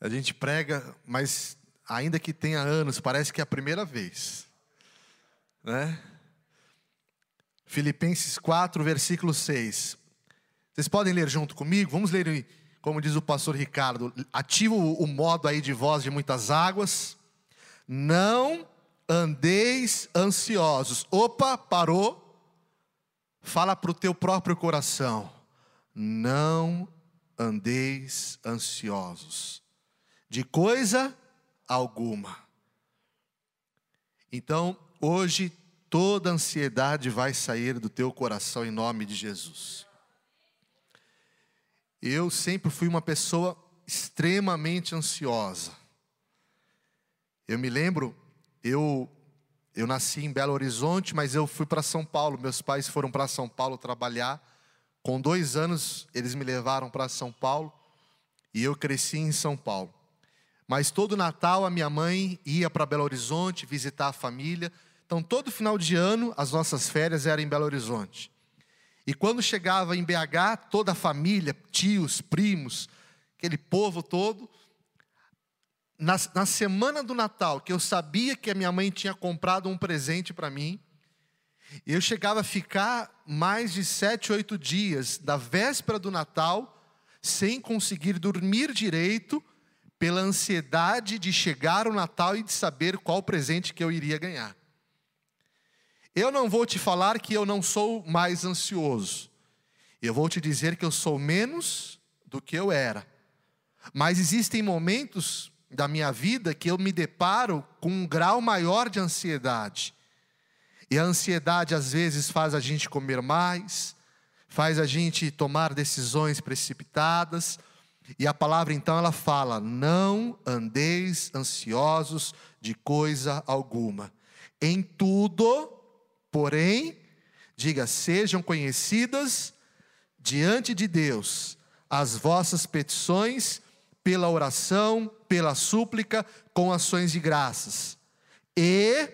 A 0.00 0.08
gente 0.08 0.32
prega, 0.32 0.96
mas 1.04 1.58
ainda 1.86 2.18
que 2.18 2.32
tenha 2.32 2.60
anos, 2.60 3.00
parece 3.00 3.34
que 3.34 3.40
é 3.40 3.44
a 3.44 3.46
primeira 3.46 3.84
vez, 3.84 4.46
né? 5.62 6.00
Filipenses 7.66 8.38
4, 8.38 8.82
versículo 8.82 9.34
6. 9.34 9.98
Vocês 10.72 10.88
podem 10.88 11.12
ler 11.12 11.28
junto 11.28 11.54
comigo? 11.54 11.90
Vamos 11.90 12.10
ler 12.10 12.46
como 12.84 13.00
diz 13.00 13.16
o 13.16 13.22
pastor 13.22 13.56
Ricardo, 13.56 14.12
ativa 14.30 14.74
o, 14.74 15.06
modo 15.06 15.48
aí 15.48 15.62
de 15.62 15.72
voz 15.72 16.02
de 16.02 16.10
muitas 16.10 16.50
águas. 16.50 17.16
Não 17.88 18.68
andeis 19.08 20.06
ansiosos. 20.14 21.06
Opa, 21.10 21.56
parou. 21.56 22.38
Fala 23.40 23.74
para 23.74 23.90
o 23.90 23.94
teu 23.94 24.14
próprio 24.14 24.54
coração. 24.54 25.32
Não 25.94 26.86
andeis 27.38 28.38
ansiosos 28.44 29.62
de 30.28 30.44
coisa 30.44 31.16
alguma. 31.66 32.36
Então, 34.30 34.76
hoje, 35.00 35.50
toda 35.88 36.28
ansiedade 36.28 37.08
vai 37.08 37.32
sair 37.32 37.80
do 37.80 37.88
teu 37.88 38.12
coração 38.12 38.62
em 38.62 38.70
nome 38.70 39.06
de 39.06 39.14
Jesus. 39.14 39.86
Eu 42.06 42.28
sempre 42.28 42.70
fui 42.70 42.86
uma 42.86 43.00
pessoa 43.00 43.56
extremamente 43.86 44.94
ansiosa. 44.94 45.72
Eu 47.48 47.58
me 47.58 47.70
lembro, 47.70 48.14
eu 48.62 49.08
eu 49.74 49.86
nasci 49.86 50.22
em 50.22 50.30
Belo 50.30 50.52
Horizonte, 50.52 51.14
mas 51.14 51.34
eu 51.34 51.46
fui 51.46 51.64
para 51.64 51.82
São 51.82 52.04
Paulo. 52.04 52.38
Meus 52.38 52.60
pais 52.60 52.86
foram 52.86 53.10
para 53.10 53.26
São 53.26 53.48
Paulo 53.48 53.78
trabalhar. 53.78 54.38
Com 55.02 55.18
dois 55.18 55.56
anos, 55.56 56.06
eles 56.12 56.34
me 56.34 56.44
levaram 56.44 56.90
para 56.90 57.08
São 57.08 57.32
Paulo 57.32 57.72
e 58.52 58.62
eu 58.62 58.76
cresci 58.76 59.16
em 59.16 59.32
São 59.32 59.56
Paulo. 59.56 59.92
Mas 60.68 60.90
todo 60.90 61.16
Natal 61.16 61.64
a 61.64 61.70
minha 61.70 61.88
mãe 61.88 62.38
ia 62.44 62.68
para 62.68 62.84
Belo 62.84 63.04
Horizonte 63.04 63.64
visitar 63.64 64.08
a 64.08 64.12
família. 64.12 64.70
Então, 65.06 65.22
todo 65.22 65.50
final 65.50 65.78
de 65.78 65.96
ano, 65.96 66.34
as 66.36 66.52
nossas 66.52 66.86
férias 66.86 67.24
eram 67.24 67.42
em 67.42 67.48
Belo 67.48 67.64
Horizonte. 67.64 68.30
E 69.06 69.12
quando 69.12 69.42
chegava 69.42 69.96
em 69.96 70.02
BH, 70.02 70.68
toda 70.70 70.92
a 70.92 70.94
família, 70.94 71.54
tios, 71.70 72.20
primos, 72.20 72.88
aquele 73.36 73.58
povo 73.58 74.02
todo. 74.02 74.48
Na, 75.98 76.16
na 76.34 76.46
semana 76.46 77.02
do 77.02 77.14
Natal, 77.14 77.60
que 77.60 77.72
eu 77.72 77.78
sabia 77.78 78.36
que 78.36 78.50
a 78.50 78.54
minha 78.54 78.72
mãe 78.72 78.90
tinha 78.90 79.14
comprado 79.14 79.68
um 79.68 79.76
presente 79.76 80.32
para 80.32 80.50
mim, 80.50 80.80
eu 81.86 82.00
chegava 82.00 82.40
a 82.40 82.44
ficar 82.44 83.22
mais 83.26 83.72
de 83.72 83.84
sete, 83.84 84.32
oito 84.32 84.58
dias 84.58 85.18
da 85.18 85.36
véspera 85.36 85.98
do 85.98 86.10
Natal 86.10 86.70
sem 87.22 87.60
conseguir 87.60 88.18
dormir 88.18 88.72
direito 88.72 89.42
pela 89.98 90.20
ansiedade 90.20 91.18
de 91.18 91.32
chegar 91.32 91.88
o 91.88 91.92
Natal 91.92 92.36
e 92.36 92.42
de 92.42 92.52
saber 92.52 92.98
qual 92.98 93.22
presente 93.22 93.72
que 93.72 93.82
eu 93.82 93.90
iria 93.90 94.18
ganhar. 94.18 94.54
Eu 96.14 96.30
não 96.30 96.48
vou 96.48 96.64
te 96.64 96.78
falar 96.78 97.18
que 97.18 97.34
eu 97.34 97.44
não 97.44 97.60
sou 97.60 98.04
mais 98.06 98.44
ansioso. 98.44 99.28
Eu 100.00 100.14
vou 100.14 100.28
te 100.28 100.40
dizer 100.40 100.76
que 100.76 100.84
eu 100.84 100.90
sou 100.92 101.18
menos 101.18 101.98
do 102.26 102.40
que 102.40 102.56
eu 102.56 102.70
era. 102.70 103.04
Mas 103.92 104.20
existem 104.20 104.62
momentos 104.62 105.50
da 105.68 105.88
minha 105.88 106.12
vida 106.12 106.54
que 106.54 106.70
eu 106.70 106.78
me 106.78 106.92
deparo 106.92 107.66
com 107.80 107.90
um 107.90 108.06
grau 108.06 108.40
maior 108.40 108.88
de 108.88 109.00
ansiedade. 109.00 109.92
E 110.88 110.98
a 110.98 111.02
ansiedade 111.02 111.74
às 111.74 111.92
vezes 111.92 112.30
faz 112.30 112.54
a 112.54 112.60
gente 112.60 112.88
comer 112.88 113.20
mais, 113.20 113.96
faz 114.46 114.78
a 114.78 114.86
gente 114.86 115.32
tomar 115.32 115.74
decisões 115.74 116.40
precipitadas. 116.40 117.58
E 118.16 118.26
a 118.26 118.32
palavra 118.32 118.72
então 118.72 118.96
ela 118.96 119.10
fala: 119.10 119.58
"Não 119.58 120.38
andeis 120.46 121.32
ansiosos 121.34 122.32
de 122.60 122.72
coisa 122.72 123.42
alguma. 123.46 124.12
Em 124.60 124.80
tudo, 124.80 125.73
porém, 126.34 126.98
diga: 127.54 127.86
sejam 127.86 128.42
conhecidas 128.42 129.54
diante 130.18 130.74
de 130.74 130.88
Deus 130.88 131.56
as 131.88 132.16
vossas 132.16 132.66
petições 132.66 133.62
pela 134.02 134.28
oração, 134.28 135.08
pela 135.28 135.54
súplica, 135.54 136.26
com 136.52 136.72
ações 136.72 137.12
de 137.12 137.20
graças. 137.20 137.96
E 138.56 139.08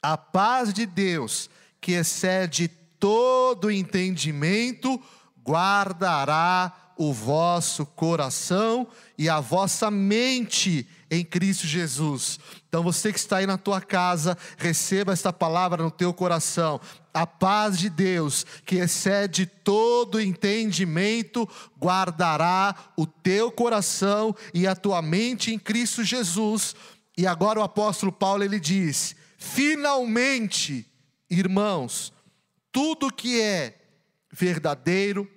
a 0.00 0.16
paz 0.16 0.72
de 0.72 0.86
Deus, 0.86 1.50
que 1.82 1.92
excede 1.92 2.68
todo 2.98 3.70
entendimento, 3.70 4.98
guardará 5.44 6.87
o 6.98 7.12
vosso 7.12 7.86
coração 7.86 8.88
e 9.16 9.28
a 9.28 9.38
vossa 9.38 9.88
mente 9.88 10.86
em 11.08 11.24
Cristo 11.24 11.66
Jesus. 11.66 12.40
Então 12.68 12.82
você 12.82 13.12
que 13.12 13.18
está 13.18 13.38
aí 13.38 13.46
na 13.46 13.56
tua 13.56 13.80
casa, 13.80 14.36
receba 14.56 15.12
esta 15.12 15.32
palavra 15.32 15.82
no 15.82 15.92
teu 15.92 16.12
coração. 16.12 16.80
A 17.14 17.24
paz 17.24 17.78
de 17.78 17.88
Deus, 17.88 18.44
que 18.66 18.76
excede 18.76 19.46
todo 19.46 20.20
entendimento, 20.20 21.48
guardará 21.80 22.74
o 22.96 23.06
teu 23.06 23.50
coração 23.52 24.34
e 24.52 24.66
a 24.66 24.74
tua 24.74 25.00
mente 25.00 25.54
em 25.54 25.58
Cristo 25.58 26.02
Jesus. 26.02 26.74
E 27.16 27.26
agora 27.26 27.60
o 27.60 27.62
apóstolo 27.62 28.10
Paulo 28.10 28.42
ele 28.42 28.58
diz: 28.58 29.14
finalmente, 29.38 30.84
irmãos, 31.30 32.12
tudo 32.72 33.12
que 33.12 33.40
é 33.40 33.78
verdadeiro, 34.32 35.28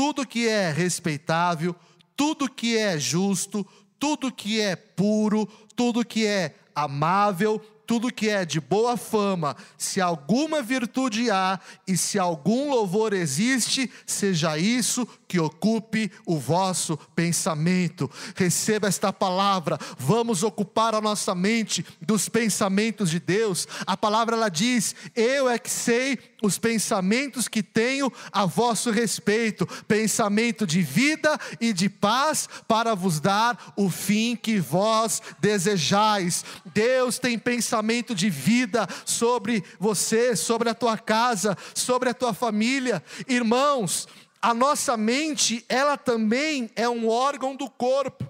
tudo 0.00 0.26
que 0.26 0.48
é 0.48 0.72
respeitável, 0.72 1.76
tudo 2.16 2.50
que 2.50 2.74
é 2.74 2.98
justo, 2.98 3.66
tudo 3.98 4.32
que 4.32 4.58
é 4.58 4.74
puro, 4.74 5.46
tudo 5.76 6.02
que 6.06 6.26
é 6.26 6.54
amável, 6.74 7.58
tudo 7.86 8.10
que 8.10 8.30
é 8.30 8.46
de 8.46 8.62
boa 8.62 8.96
fama, 8.96 9.54
se 9.76 10.00
alguma 10.00 10.62
virtude 10.62 11.30
há 11.30 11.60
e 11.86 11.98
se 11.98 12.18
algum 12.18 12.70
louvor 12.70 13.12
existe, 13.12 13.92
seja 14.06 14.56
isso 14.56 15.06
que 15.30 15.38
ocupe 15.38 16.10
o 16.26 16.36
vosso 16.36 16.96
pensamento. 17.14 18.10
Receba 18.34 18.88
esta 18.88 19.12
palavra, 19.12 19.78
vamos 19.96 20.42
ocupar 20.42 20.92
a 20.92 21.00
nossa 21.00 21.36
mente 21.36 21.86
dos 22.00 22.28
pensamentos 22.28 23.08
de 23.08 23.20
Deus. 23.20 23.68
A 23.86 23.96
palavra 23.96 24.34
ela 24.34 24.48
diz: 24.48 24.92
Eu 25.14 25.48
é 25.48 25.56
que 25.56 25.70
sei 25.70 26.18
os 26.42 26.58
pensamentos 26.58 27.46
que 27.46 27.62
tenho 27.62 28.12
a 28.32 28.44
vosso 28.44 28.90
respeito, 28.90 29.68
pensamento 29.86 30.66
de 30.66 30.82
vida 30.82 31.38
e 31.60 31.72
de 31.72 31.88
paz, 31.88 32.48
para 32.66 32.96
vos 32.96 33.20
dar 33.20 33.72
o 33.76 33.88
fim 33.88 34.34
que 34.34 34.58
vós 34.58 35.22
desejais. 35.38 36.44
Deus 36.74 37.20
tem 37.20 37.38
pensamento 37.38 38.16
de 38.16 38.28
vida 38.28 38.84
sobre 39.04 39.62
você, 39.78 40.34
sobre 40.34 40.68
a 40.68 40.74
tua 40.74 40.98
casa, 40.98 41.56
sobre 41.72 42.08
a 42.08 42.14
tua 42.14 42.34
família. 42.34 43.00
Irmãos, 43.28 44.08
a 44.40 44.54
nossa 44.54 44.96
mente, 44.96 45.64
ela 45.68 45.96
também 45.96 46.70
é 46.74 46.88
um 46.88 47.08
órgão 47.08 47.54
do 47.54 47.68
corpo. 47.68 48.28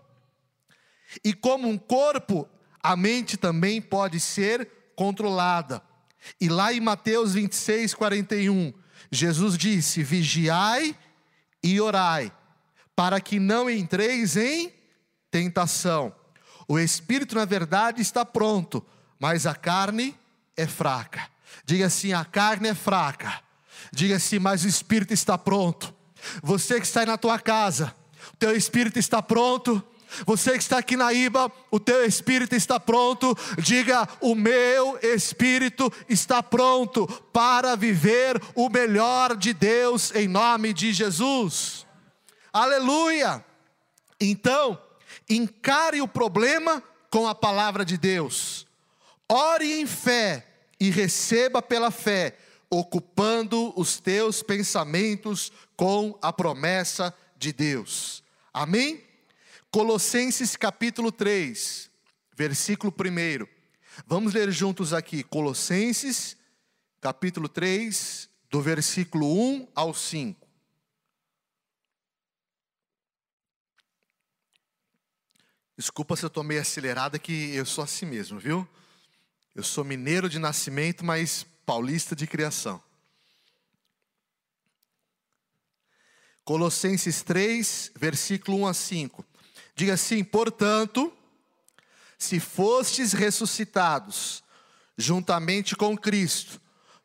E 1.24 1.32
como 1.32 1.68
um 1.68 1.78
corpo, 1.78 2.48
a 2.82 2.96
mente 2.96 3.36
também 3.36 3.80
pode 3.80 4.18
ser 4.18 4.68
controlada. 4.96 5.82
E 6.40 6.48
lá 6.48 6.72
em 6.72 6.80
Mateus 6.80 7.34
26, 7.34 7.94
41, 7.94 8.72
Jesus 9.10 9.56
disse: 9.56 10.02
Vigiai 10.02 10.96
e 11.62 11.80
orai, 11.80 12.32
para 12.94 13.20
que 13.20 13.38
não 13.38 13.70
entreis 13.70 14.36
em 14.36 14.72
tentação. 15.30 16.14
O 16.68 16.78
espírito, 16.78 17.34
na 17.34 17.44
verdade, 17.44 18.02
está 18.02 18.24
pronto, 18.24 18.84
mas 19.18 19.46
a 19.46 19.54
carne 19.54 20.16
é 20.56 20.66
fraca. 20.66 21.28
Diga 21.64 21.86
assim: 21.86 22.12
a 22.12 22.24
carne 22.24 22.68
é 22.68 22.74
fraca. 22.74 23.42
Diga 23.92 24.16
assim, 24.16 24.38
mas 24.38 24.64
o 24.64 24.68
espírito 24.68 25.12
está 25.12 25.38
pronto. 25.38 25.94
Você 26.42 26.80
que 26.80 26.86
está 26.86 27.00
aí 27.00 27.06
na 27.06 27.18
tua 27.18 27.38
casa, 27.38 27.94
o 28.32 28.36
teu 28.36 28.56
espírito 28.56 28.98
está 28.98 29.22
pronto, 29.22 29.82
você 30.26 30.52
que 30.52 30.58
está 30.58 30.78
aqui 30.78 30.96
na 30.96 31.12
IBA, 31.12 31.50
o 31.70 31.78
teu 31.78 32.04
espírito 32.04 32.54
está 32.54 32.80
pronto. 32.80 33.36
Diga: 33.58 34.08
O 34.20 34.34
meu 34.34 34.98
espírito 35.02 35.92
está 36.08 36.42
pronto 36.42 37.06
para 37.32 37.76
viver 37.76 38.40
o 38.54 38.68
melhor 38.68 39.36
de 39.36 39.52
Deus 39.52 40.12
em 40.14 40.28
nome 40.28 40.72
de 40.72 40.92
Jesus. 40.92 41.86
Aleluia! 42.52 43.44
Então, 44.20 44.80
encare 45.28 46.00
o 46.00 46.08
problema 46.08 46.82
com 47.08 47.26
a 47.28 47.34
palavra 47.34 47.84
de 47.84 47.96
Deus. 47.96 48.66
Ore 49.28 49.80
em 49.80 49.86
fé 49.86 50.46
e 50.78 50.90
receba 50.90 51.62
pela 51.62 51.90
fé, 51.90 52.36
ocupando 52.70 53.72
os 53.78 53.98
teus 53.98 54.42
pensamentos 54.42 55.50
com 55.76 56.16
a 56.22 56.32
promessa 56.32 57.12
de 57.36 57.52
Deus. 57.52 58.22
Amém? 58.54 59.04
Colossenses 59.70 60.56
capítulo 60.56 61.10
3, 61.10 61.90
versículo 62.36 62.92
1. 62.92 63.46
Vamos 64.06 64.32
ler 64.32 64.50
juntos 64.52 64.92
aqui, 64.92 65.24
Colossenses 65.24 66.36
capítulo 67.00 67.48
3, 67.48 68.28
do 68.50 68.60
versículo 68.60 69.26
1 69.26 69.68
ao 69.74 69.92
5. 69.92 70.48
Desculpa 75.76 76.14
se 76.14 76.24
eu 76.24 76.28
estou 76.28 76.44
meio 76.44 76.60
acelerada, 76.60 77.18
que 77.18 77.54
eu 77.54 77.64
sou 77.64 77.82
assim 77.82 78.04
mesmo, 78.04 78.38
viu? 78.38 78.68
Eu 79.54 79.62
sou 79.62 79.82
mineiro 79.82 80.28
de 80.28 80.38
nascimento, 80.38 81.04
mas 81.04 81.46
paulista 81.70 82.16
de 82.16 82.26
criação. 82.26 82.82
Colossenses 86.42 87.22
3, 87.22 87.92
versículo 87.94 88.62
1 88.62 88.66
a 88.66 88.74
5. 88.74 89.24
Diga 89.76 89.94
assim: 89.94 90.24
portanto, 90.24 91.12
se 92.18 92.40
fostes 92.40 93.12
ressuscitados 93.12 94.42
juntamente 94.98 95.76
com 95.76 95.96
Cristo, 95.96 96.60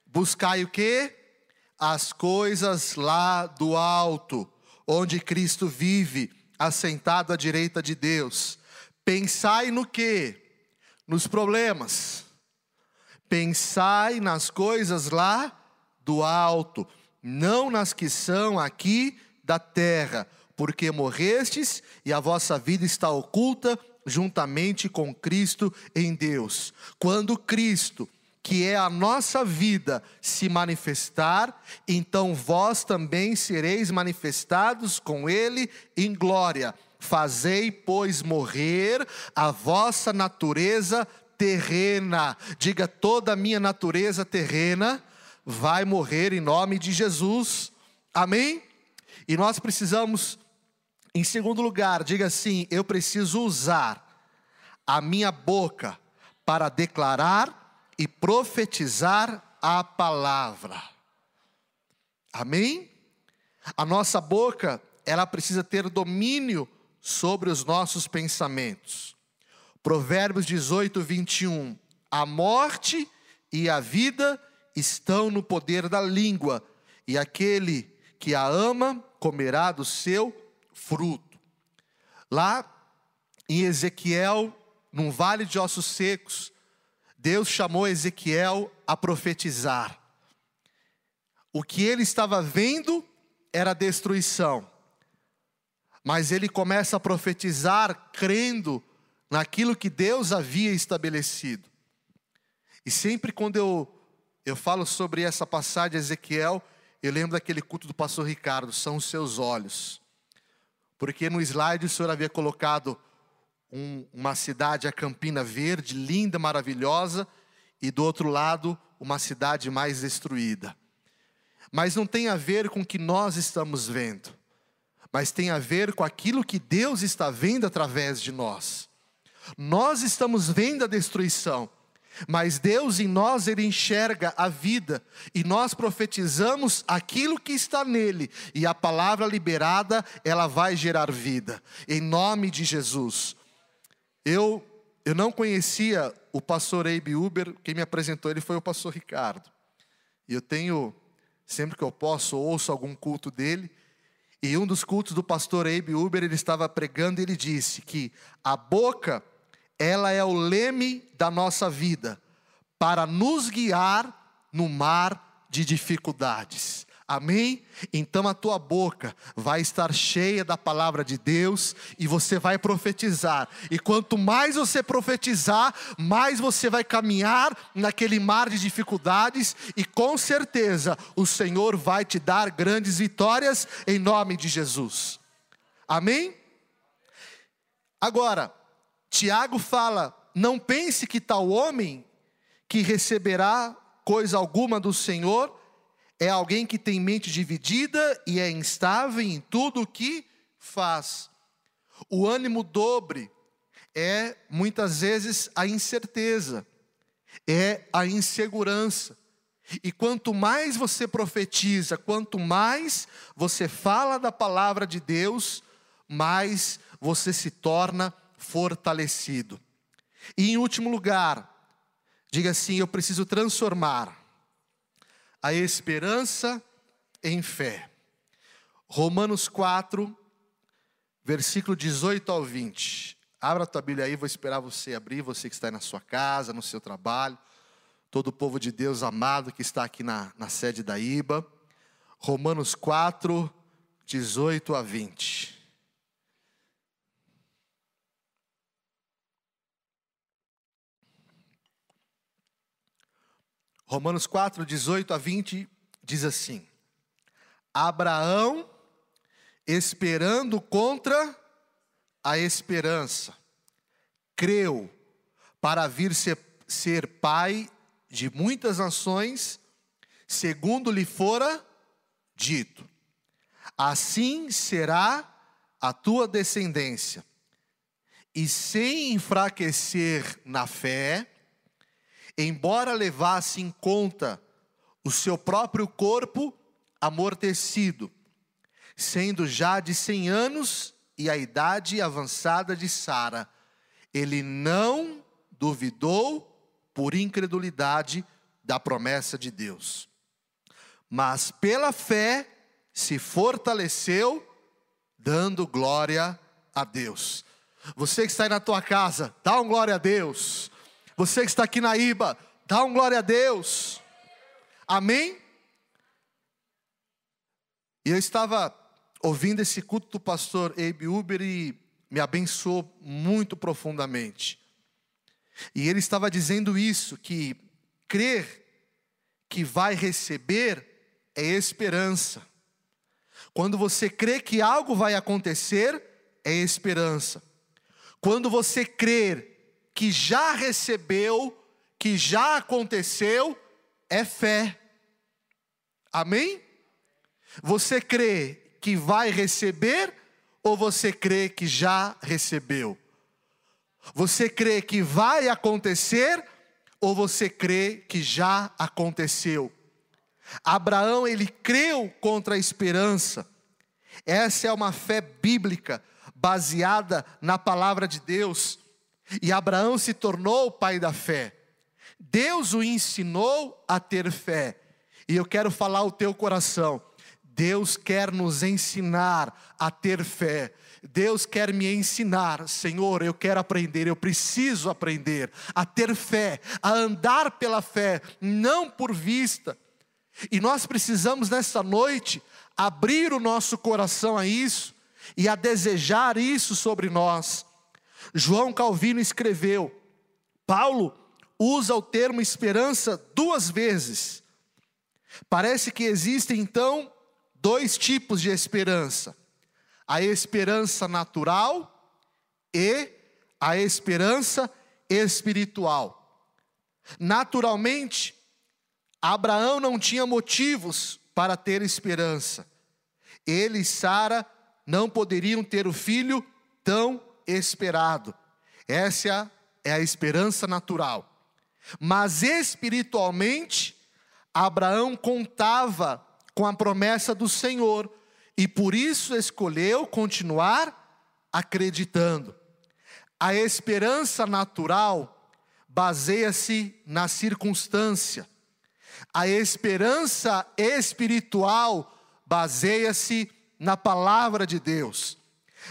buscai 0.08 0.64
o 0.64 0.68
que? 0.68 1.16
As 1.78 2.12
coisas 2.12 2.96
lá 2.96 3.46
do 3.46 3.78
alto, 3.78 4.52
onde 4.88 5.20
Cristo 5.20 5.68
vive, 5.68 6.32
assentado 6.58 7.32
à 7.32 7.36
direita 7.36 7.84
de 7.84 7.94
Deus. 7.94 8.58
Pensai 9.04 9.70
no 9.70 9.86
que? 9.86 10.42
Nos 11.08 11.28
problemas. 11.28 12.25
Pensai 13.30 14.20
nas 14.20 14.50
coisas 14.50 15.10
lá 15.10 15.52
do 16.04 16.24
alto, 16.24 16.88
não 17.22 17.70
nas 17.70 17.94
que 17.94 18.10
são 18.10 18.60
aqui 18.60 19.18
da 19.44 19.60
terra 19.60 20.28
porque 20.56 20.92
morrestes 20.92 21.84
e 22.06 22.14
a 22.14 22.20
vossa 22.20 22.58
vida 22.58 22.86
está 22.86 23.10
oculta 23.10 23.78
juntamente 24.06 24.88
com 24.88 25.14
Cristo 25.14 25.74
em 25.96 26.14
Deus. 26.14 26.74
Quando 27.00 27.38
Cristo, 27.38 28.08
que 28.42 28.66
é 28.66 28.76
a 28.76 28.90
nossa 28.90 29.44
vida, 29.44 30.04
se 30.22 30.48
manifestar, 30.48 31.62
então 31.88 32.36
vós 32.36 32.84
também 32.84 33.36
sereis 33.36 33.90
manifestados 33.90 35.00
com 35.00 35.30
Ele 35.30 35.70
em 35.98 36.14
glória. 36.14 36.74
Fazei, 37.00 37.72
pois, 37.72 38.22
morrer 38.22 39.06
a 39.36 39.52
vossa 39.52 40.14
natureza 40.14 41.08
terrena. 41.38 42.38
Diga, 42.58 42.88
toda 42.88 43.34
a 43.34 43.36
minha 43.36 43.60
natureza 43.60 44.24
terrena 44.26 45.04
vai 45.46 45.86
morrer 45.86 46.34
em 46.34 46.40
nome 46.40 46.80
de 46.80 46.92
Jesus. 46.92 47.72
Amém? 48.14 48.64
E 49.28 49.36
nós 49.38 49.60
precisamos 49.60 50.40
Em 51.16 51.24
segundo 51.24 51.62
lugar, 51.62 52.04
diga 52.04 52.26
assim: 52.26 52.68
eu 52.70 52.84
preciso 52.84 53.42
usar 53.42 54.06
a 54.86 55.00
minha 55.00 55.32
boca 55.32 55.98
para 56.46 56.68
declarar 56.68 57.80
e 57.98 58.06
profetizar 58.06 59.42
a 59.62 59.82
palavra. 59.82 60.82
Amém? 62.34 62.92
A 63.78 63.86
nossa 63.86 64.20
boca, 64.20 64.82
ela 65.06 65.26
precisa 65.26 65.64
ter 65.64 65.90
domínio 65.90 66.68
sobre 67.00 67.50
os 67.50 67.64
nossos 67.64 68.10
pensamentos. 68.10 69.15
Provérbios 69.86 70.48
18, 70.48 71.00
21. 71.00 71.78
A 72.10 72.26
morte 72.26 73.08
e 73.54 73.70
a 73.70 73.80
vida 73.80 74.42
estão 74.76 75.30
no 75.30 75.44
poder 75.44 75.88
da 75.88 76.02
língua, 76.02 76.68
e 77.08 77.20
aquele 77.20 77.96
que 78.18 78.34
a 78.34 78.48
ama 78.48 79.06
comerá 79.20 79.72
do 79.72 79.86
seu 79.86 80.36
fruto. 80.74 81.38
Lá 82.32 82.66
em 83.48 83.62
Ezequiel, 83.62 84.52
num 84.92 85.12
vale 85.12 85.46
de 85.46 85.60
ossos 85.60 85.86
secos, 85.86 86.52
Deus 87.16 87.48
chamou 87.48 87.88
Ezequiel 87.88 88.72
a 88.88 88.98
profetizar. 88.98 90.00
O 91.54 91.62
que 91.62 91.84
ele 91.84 92.02
estava 92.02 92.42
vendo 92.42 93.08
era 93.54 93.76
destruição, 93.76 94.68
mas 96.04 96.32
ele 96.32 96.50
começa 96.50 96.98
a 96.98 97.00
profetizar 97.00 98.10
crendo 98.12 98.84
naquilo 99.30 99.76
que 99.76 99.90
Deus 99.90 100.32
havia 100.32 100.72
estabelecido. 100.72 101.70
E 102.86 102.92
sempre 102.92 103.32
quando 103.32 103.56
eu, 103.56 103.92
eu 104.46 104.56
falo 104.56 104.86
sobre 104.86 105.24
essa 105.24 105.46
passagem 105.46 105.92
de 105.92 105.98
Ezequiel, 105.98 106.62
eu 107.02 107.12
lembro 107.12 107.32
daquele 107.32 107.62
culto 107.62 107.88
do 107.88 107.94
pastor 107.94 108.28
Ricardo, 108.28 108.72
são 108.72 108.98
os 108.98 109.06
seus 109.06 109.40
olhos. 109.40 110.02
Porque 110.98 111.30
no 111.30 111.42
slide 111.42 111.86
o 111.86 111.90
senhor 111.90 112.10
havia 112.10 112.30
colocado 112.30 112.98
um, 113.72 114.06
uma 114.14 114.36
cidade, 114.36 114.88
a 114.88 114.92
Campina 114.92 115.44
Verde, 115.44 115.94
linda, 115.94 116.40
maravilhosa, 116.40 117.28
e 117.82 117.92
do 117.92 118.04
outro 118.04 118.30
lado, 118.30 118.78
uma 119.00 119.20
cidade 119.20 119.70
mais 119.70 120.02
destruída. 120.02 120.76
Mas 121.72 121.96
não 121.96 122.06
tem 122.06 122.30
a 122.30 122.36
ver 122.36 122.70
com 122.70 122.82
o 122.82 122.86
que 122.86 122.98
nós 122.98 123.36
estamos 123.36 123.88
vendo, 123.88 124.30
mas 125.12 125.32
tem 125.32 125.50
a 125.50 125.60
ver 125.60 125.94
com 125.94 126.04
aquilo 126.04 126.44
que 126.44 126.60
Deus 126.60 127.02
está 127.02 127.30
vendo 127.30 127.68
através 127.68 128.22
de 128.22 128.32
nós. 128.32 128.90
Nós 129.58 130.02
estamos 130.02 130.50
vendo 130.50 130.84
a 130.84 130.88
destruição, 130.88 131.70
mas 132.28 132.60
Deus 132.60 133.00
em 133.00 133.08
nós, 133.08 133.48
Ele 133.48 133.66
enxerga 133.66 134.34
a 134.38 134.48
vida, 134.48 135.04
e 135.34 135.44
nós 135.44 135.74
profetizamos 135.74 136.84
aquilo 136.88 137.40
que 137.40 137.52
está 137.52 137.84
nele, 137.84 138.30
e 138.54 138.66
a 138.66 138.74
palavra 138.74 139.26
liberada, 139.26 140.04
ela 140.24 140.48
vai 140.48 140.76
gerar 140.76 141.12
vida, 141.12 141.62
em 141.88 142.00
nome 142.00 142.50
de 142.50 142.64
Jesus. 142.64 143.36
Eu, 144.24 144.66
eu 145.04 145.14
não 145.14 145.32
conhecia 145.32 146.14
o 146.32 146.42
pastor 146.42 146.88
Abe 146.88 147.16
Uber, 147.16 147.54
quem 147.64 147.76
me 147.76 147.82
apresentou 147.82 148.32
ele 148.32 148.42
foi 148.42 148.56
o 148.56 148.62
pastor 148.62 148.94
Ricardo, 148.94 149.50
e 150.28 150.34
eu 150.34 150.42
tenho, 150.42 150.96
sempre 151.46 151.78
que 151.78 151.84
eu 151.84 151.92
posso, 151.92 152.38
ouço 152.38 152.72
algum 152.72 152.96
culto 152.96 153.30
dele, 153.30 153.70
e 154.42 154.56
um 154.58 154.68
dos 154.68 154.84
cultos 154.84 155.14
do 155.14 155.24
pastor 155.24 155.66
Abe 155.68 155.96
Uber, 155.96 156.24
ele 156.24 156.36
estava 156.36 156.70
pregando 156.70 157.20
e 157.20 157.24
ele 157.24 157.36
disse 157.36 157.82
que 157.82 158.12
a 158.44 158.56
boca 158.56 159.24
ela 159.80 160.12
é 160.12 160.24
o 160.24 160.34
leme 160.34 161.04
da 161.18 161.30
nossa 161.30 161.70
vida, 161.70 162.22
para 162.78 163.06
nos 163.06 163.50
guiar 163.50 164.48
no 164.52 164.70
mar 164.70 165.46
de 165.50 165.64
dificuldades. 165.66 166.86
Amém? 167.08 167.64
Então 167.94 168.28
a 168.28 168.34
tua 168.34 168.58
boca 168.58 169.16
vai 169.36 169.62
estar 169.62 169.94
cheia 169.94 170.44
da 170.44 170.58
palavra 170.58 171.06
de 171.06 171.20
Deus 171.20 171.76
e 172.00 172.08
você 172.08 172.40
vai 172.40 172.58
profetizar. 172.58 173.48
E 173.70 173.78
quanto 173.78 174.18
mais 174.18 174.56
você 174.56 174.82
profetizar, 174.82 175.72
mais 176.00 176.40
você 176.40 176.68
vai 176.68 176.84
caminhar 176.84 177.56
naquele 177.76 178.20
mar 178.20 178.50
de 178.50 178.58
dificuldades 178.58 179.56
e 179.78 179.86
com 179.86 180.18
certeza 180.18 180.98
o 181.16 181.28
Senhor 181.28 181.78
vai 181.78 182.04
te 182.04 182.18
dar 182.18 182.50
grandes 182.50 182.98
vitórias 182.98 183.68
em 183.86 184.00
nome 184.00 184.36
de 184.36 184.48
Jesus. 184.48 185.20
Amém? 185.88 186.36
Agora, 188.02 188.52
Tiago 189.16 189.58
fala: 189.58 190.14
não 190.36 190.60
pense 190.60 191.08
que 191.08 191.22
tal 191.22 191.48
homem 191.48 192.06
que 192.68 192.82
receberá 192.82 193.74
coisa 194.04 194.38
alguma 194.38 194.78
do 194.78 194.92
Senhor 194.94 195.58
é 196.20 196.28
alguém 196.28 196.66
que 196.66 196.78
tem 196.78 197.00
mente 197.00 197.32
dividida 197.32 198.22
e 198.28 198.42
é 198.42 198.52
instável 198.52 199.22
em 199.22 199.40
tudo 199.40 199.82
o 199.82 199.88
que 199.88 200.26
faz. 200.58 201.30
O 202.10 202.28
ânimo 202.28 202.62
dobre 202.62 203.32
é 203.96 204.36
muitas 204.50 205.00
vezes 205.00 205.50
a 205.56 205.66
incerteza, 205.66 206.68
é 207.48 207.88
a 207.94 208.06
insegurança. 208.06 209.18
E 209.82 209.94
quanto 209.94 210.34
mais 210.34 210.76
você 210.76 211.08
profetiza, 211.08 211.98
quanto 211.98 212.38
mais 212.38 213.08
você 213.34 213.70
fala 213.70 214.20
da 214.20 214.32
palavra 214.32 214.86
de 214.86 215.00
Deus, 215.00 215.64
mais 216.08 216.80
você 217.00 217.32
se 217.32 217.50
torna 217.50 218.14
fortalecido. 218.46 219.60
E 220.38 220.52
em 220.52 220.58
último 220.58 220.90
lugar, 220.90 221.52
diga 222.32 222.52
assim: 222.52 222.76
eu 222.76 222.88
preciso 222.88 223.26
transformar 223.26 224.18
a 225.42 225.54
esperança 225.54 226.62
em 227.24 227.42
fé. 227.42 227.90
Romanos 228.88 229.48
4, 229.48 230.16
versículo 231.24 231.76
18 231.76 232.32
ao 232.32 232.44
20. 232.44 233.18
Abra 233.42 233.64
a 233.64 233.68
tua 233.68 233.82
Bíblia 233.82 234.06
aí, 234.06 234.16
vou 234.16 234.26
esperar 234.26 234.60
você 234.60 234.96
abrir, 234.96 235.22
você 235.22 235.50
que 235.50 235.56
está 235.56 235.68
aí 235.68 235.72
na 235.72 235.80
sua 235.80 236.02
casa, 236.02 236.54
no 236.54 236.62
seu 236.62 236.82
trabalho, 236.82 237.38
todo 238.10 238.28
o 238.28 238.34
povo 238.34 238.60
de 238.60 238.72
Deus 238.72 239.04
amado 239.04 239.52
que 239.52 239.62
está 239.62 239.84
aqui 239.84 240.04
na, 240.04 240.32
na 240.38 240.50
sede 240.50 240.82
da 240.82 240.98
IBA. 240.98 241.46
Romanos 242.18 242.74
4, 242.74 243.54
18 244.06 244.76
a 244.76 244.82
20. 244.82 245.55
Romanos 253.86 254.26
4, 254.26 254.66
18 254.66 255.14
a 255.14 255.18
20 255.18 255.70
diz 256.04 256.24
assim: 256.24 256.68
Abraão, 257.74 258.70
esperando 259.68 260.60
contra 260.60 261.36
a 262.24 262.38
esperança, 262.38 263.36
creu 264.36 264.90
para 265.62 265.88
vir 265.88 266.16
ser, 266.16 266.38
ser 266.68 267.08
pai 267.08 267.70
de 268.10 268.30
muitas 268.32 268.80
nações, 268.80 269.60
segundo 270.28 270.92
lhe 270.92 271.06
fora 271.06 271.64
dito: 272.36 272.88
Assim 273.78 274.50
será 274.50 275.32
a 275.80 275.94
tua 275.94 276.28
descendência. 276.28 277.24
E 278.34 278.48
sem 278.48 279.14
enfraquecer 279.14 280.42
na 280.44 280.68
fé, 280.68 281.35
embora 282.38 282.94
levasse 282.94 283.62
em 283.62 283.72
conta 283.72 284.42
o 285.04 285.12
seu 285.12 285.38
próprio 285.38 285.88
corpo 285.88 286.54
amortecido, 287.00 288.12
sendo 288.96 289.48
já 289.48 289.80
de 289.80 289.94
cem 289.94 290.30
anos 290.30 290.94
e 291.18 291.30
a 291.30 291.38
idade 291.38 292.02
avançada 292.02 292.76
de 292.76 292.90
Sara, 292.90 293.48
ele 294.14 294.42
não 294.42 295.24
duvidou 295.52 296.52
por 296.94 297.14
incredulidade 297.14 298.26
da 298.64 298.80
promessa 298.80 299.38
de 299.38 299.52
Deus, 299.52 300.10
mas 301.10 301.52
pela 301.52 301.92
fé 301.92 302.48
se 302.94 303.20
fortaleceu, 303.20 304.42
dando 305.20 305.68
glória 305.68 306.40
a 306.74 306.84
Deus. 306.84 307.46
Você 307.96 308.24
que 308.24 308.32
está 308.32 308.44
aí 308.46 308.50
na 308.50 308.60
tua 308.60 308.82
casa, 308.82 309.36
dá 309.44 309.60
um 309.60 309.68
glória 309.68 309.96
a 309.96 310.00
Deus. 310.00 310.72
Você 311.18 311.42
que 311.42 311.48
está 311.48 311.64
aqui 311.64 311.80
na 311.80 311.96
IBA, 311.96 312.38
dá 312.66 312.84
um 312.84 312.94
glória 312.94 313.20
a 313.20 313.22
Deus. 313.22 314.02
Amém? 314.88 315.38
E 318.06 318.10
eu 318.10 318.18
estava 318.18 318.74
ouvindo 319.24 319.62
esse 319.62 319.82
culto 319.82 320.10
do 320.12 320.20
pastor 320.20 320.72
Abe 320.74 321.08
Uber 321.08 321.42
e 321.42 321.74
me 322.12 322.20
abençoou 322.20 322.96
muito 323.02 323.56
profundamente. 323.56 324.60
E 325.74 325.88
ele 325.88 326.00
estava 326.00 326.30
dizendo 326.30 326.78
isso, 326.78 327.18
que 327.18 327.56
crer 328.08 328.64
que 329.48 329.64
vai 329.64 329.96
receber 329.96 330.86
é 331.34 331.44
esperança. 331.44 332.46
Quando 333.54 333.78
você 333.78 334.10
crê 334.10 334.42
que 334.42 334.62
algo 334.62 334.96
vai 334.96 335.16
acontecer, 335.16 336.04
é 336.44 336.54
esperança. 336.54 337.42
Quando 338.20 338.50
você 338.50 338.86
crer 338.86 339.55
que 339.96 340.12
já 340.12 340.52
recebeu, 340.52 341.58
que 341.98 342.18
já 342.18 342.58
aconteceu, 342.58 343.58
é 344.10 344.26
fé. 344.26 344.78
Amém? 346.12 346.62
Você 347.64 348.02
crê 348.02 348.62
que 348.82 348.96
vai 348.98 349.32
receber 349.32 350.14
ou 350.62 350.76
você 350.76 351.14
crê 351.14 351.48
que 351.48 351.66
já 351.66 352.16
recebeu? 352.22 352.98
Você 354.14 354.50
crê 354.50 354.82
que 354.82 355.02
vai 355.02 355.48
acontecer 355.48 356.44
ou 357.00 357.16
você 357.16 357.50
crê 357.50 358.04
que 358.08 358.22
já 358.22 358.72
aconteceu? 358.78 359.72
Abraão, 360.64 361.28
ele 361.28 361.48
creu 361.48 362.14
contra 362.20 362.56
a 362.56 362.58
esperança. 362.58 363.48
Essa 364.26 364.68
é 364.68 364.74
uma 364.74 364.92
fé 364.92 365.22
bíblica 365.22 366.04
baseada 366.36 367.26
na 367.42 367.58
palavra 367.58 368.08
de 368.08 368.20
Deus. 368.20 368.78
E 369.42 369.52
Abraão 369.52 369.98
se 369.98 370.14
tornou 370.14 370.68
o 370.68 370.72
pai 370.72 371.00
da 371.00 371.12
fé. 371.14 371.56
Deus 372.20 372.74
o 372.74 372.84
ensinou 372.84 373.84
a 373.88 374.00
ter 374.00 374.32
fé. 374.32 374.80
E 375.28 375.36
eu 375.36 375.46
quero 375.46 375.72
falar 375.72 376.04
o 376.04 376.12
teu 376.12 376.34
coração. 376.34 377.02
Deus 377.44 377.96
quer 377.96 378.32
nos 378.32 378.64
ensinar 378.64 379.76
a 379.80 379.90
ter 379.90 380.24
fé. 380.24 380.74
Deus 381.02 381.46
quer 381.46 381.72
me 381.74 381.94
ensinar, 381.94 382.68
Senhor, 382.68 383.22
eu 383.22 383.34
quero 383.34 383.60
aprender, 383.60 384.08
eu 384.08 384.16
preciso 384.16 384.90
aprender 384.90 385.52
a 385.74 385.86
ter 385.86 386.16
fé, 386.16 386.60
a 386.82 386.92
andar 386.92 387.52
pela 387.52 387.82
fé, 387.82 388.22
não 388.42 388.90
por 388.90 389.14
vista. 389.14 389.78
E 390.52 390.60
nós 390.60 390.86
precisamos 390.86 391.50
nessa 391.50 391.82
noite 391.82 392.42
abrir 392.76 393.32
o 393.32 393.40
nosso 393.40 393.78
coração 393.78 394.38
a 394.38 394.46
isso 394.46 394.94
e 395.38 395.48
a 395.48 395.56
desejar 395.56 396.38
isso 396.38 396.76
sobre 396.76 397.10
nós. 397.10 397.66
João 398.38 398.74
Calvino 398.74 399.22
escreveu: 399.22 399.90
Paulo 400.68 401.18
usa 401.58 401.96
o 401.96 402.02
termo 402.02 402.42
esperança 402.42 403.18
duas 403.34 403.70
vezes. 403.72 404.44
Parece 405.50 405.90
que 405.90 406.04
existem 406.04 406.60
então 406.60 407.10
dois 407.56 407.98
tipos 407.98 408.42
de 408.42 408.50
esperança: 408.50 409.34
a 410.06 410.22
esperança 410.22 411.08
natural 411.08 412.14
e 412.74 413.10
a 413.58 413.78
esperança 413.78 414.70
espiritual. 415.10 416.22
Naturalmente, 417.18 418.36
Abraão 419.22 419.80
não 419.80 419.98
tinha 419.98 420.26
motivos 420.26 421.22
para 421.34 421.56
ter 421.56 421.82
esperança. 421.82 422.68
Ele 423.48 423.80
e 423.80 423.86
Sara 423.86 424.46
não 424.86 425.10
poderiam 425.10 425.64
ter 425.64 425.88
o 425.88 425.94
filho 425.94 426.46
tão 426.84 427.22
esperado. 427.48 428.34
Essa 428.88 429.52
é 429.84 429.94
a 429.94 430.00
esperança 430.00 430.68
natural. 430.68 431.32
Mas 432.00 432.44
espiritualmente, 432.44 433.96
Abraão 434.54 435.16
contava 435.16 436.26
com 436.54 436.66
a 436.66 436.74
promessa 436.74 437.36
do 437.36 437.48
Senhor 437.48 438.12
e 438.58 438.68
por 438.68 438.96
isso 438.96 439.36
escolheu 439.36 440.08
continuar 440.08 441.06
acreditando. 441.52 442.56
A 443.40 443.54
esperança 443.54 444.46
natural 444.46 445.52
baseia-se 445.88 446.96
na 447.06 447.28
circunstância. 447.28 448.48
A 449.34 449.48
esperança 449.48 450.66
espiritual 450.78 452.18
baseia-se 452.46 453.52
na 453.78 453.98
palavra 453.98 454.66
de 454.66 454.80
Deus. 454.80 455.38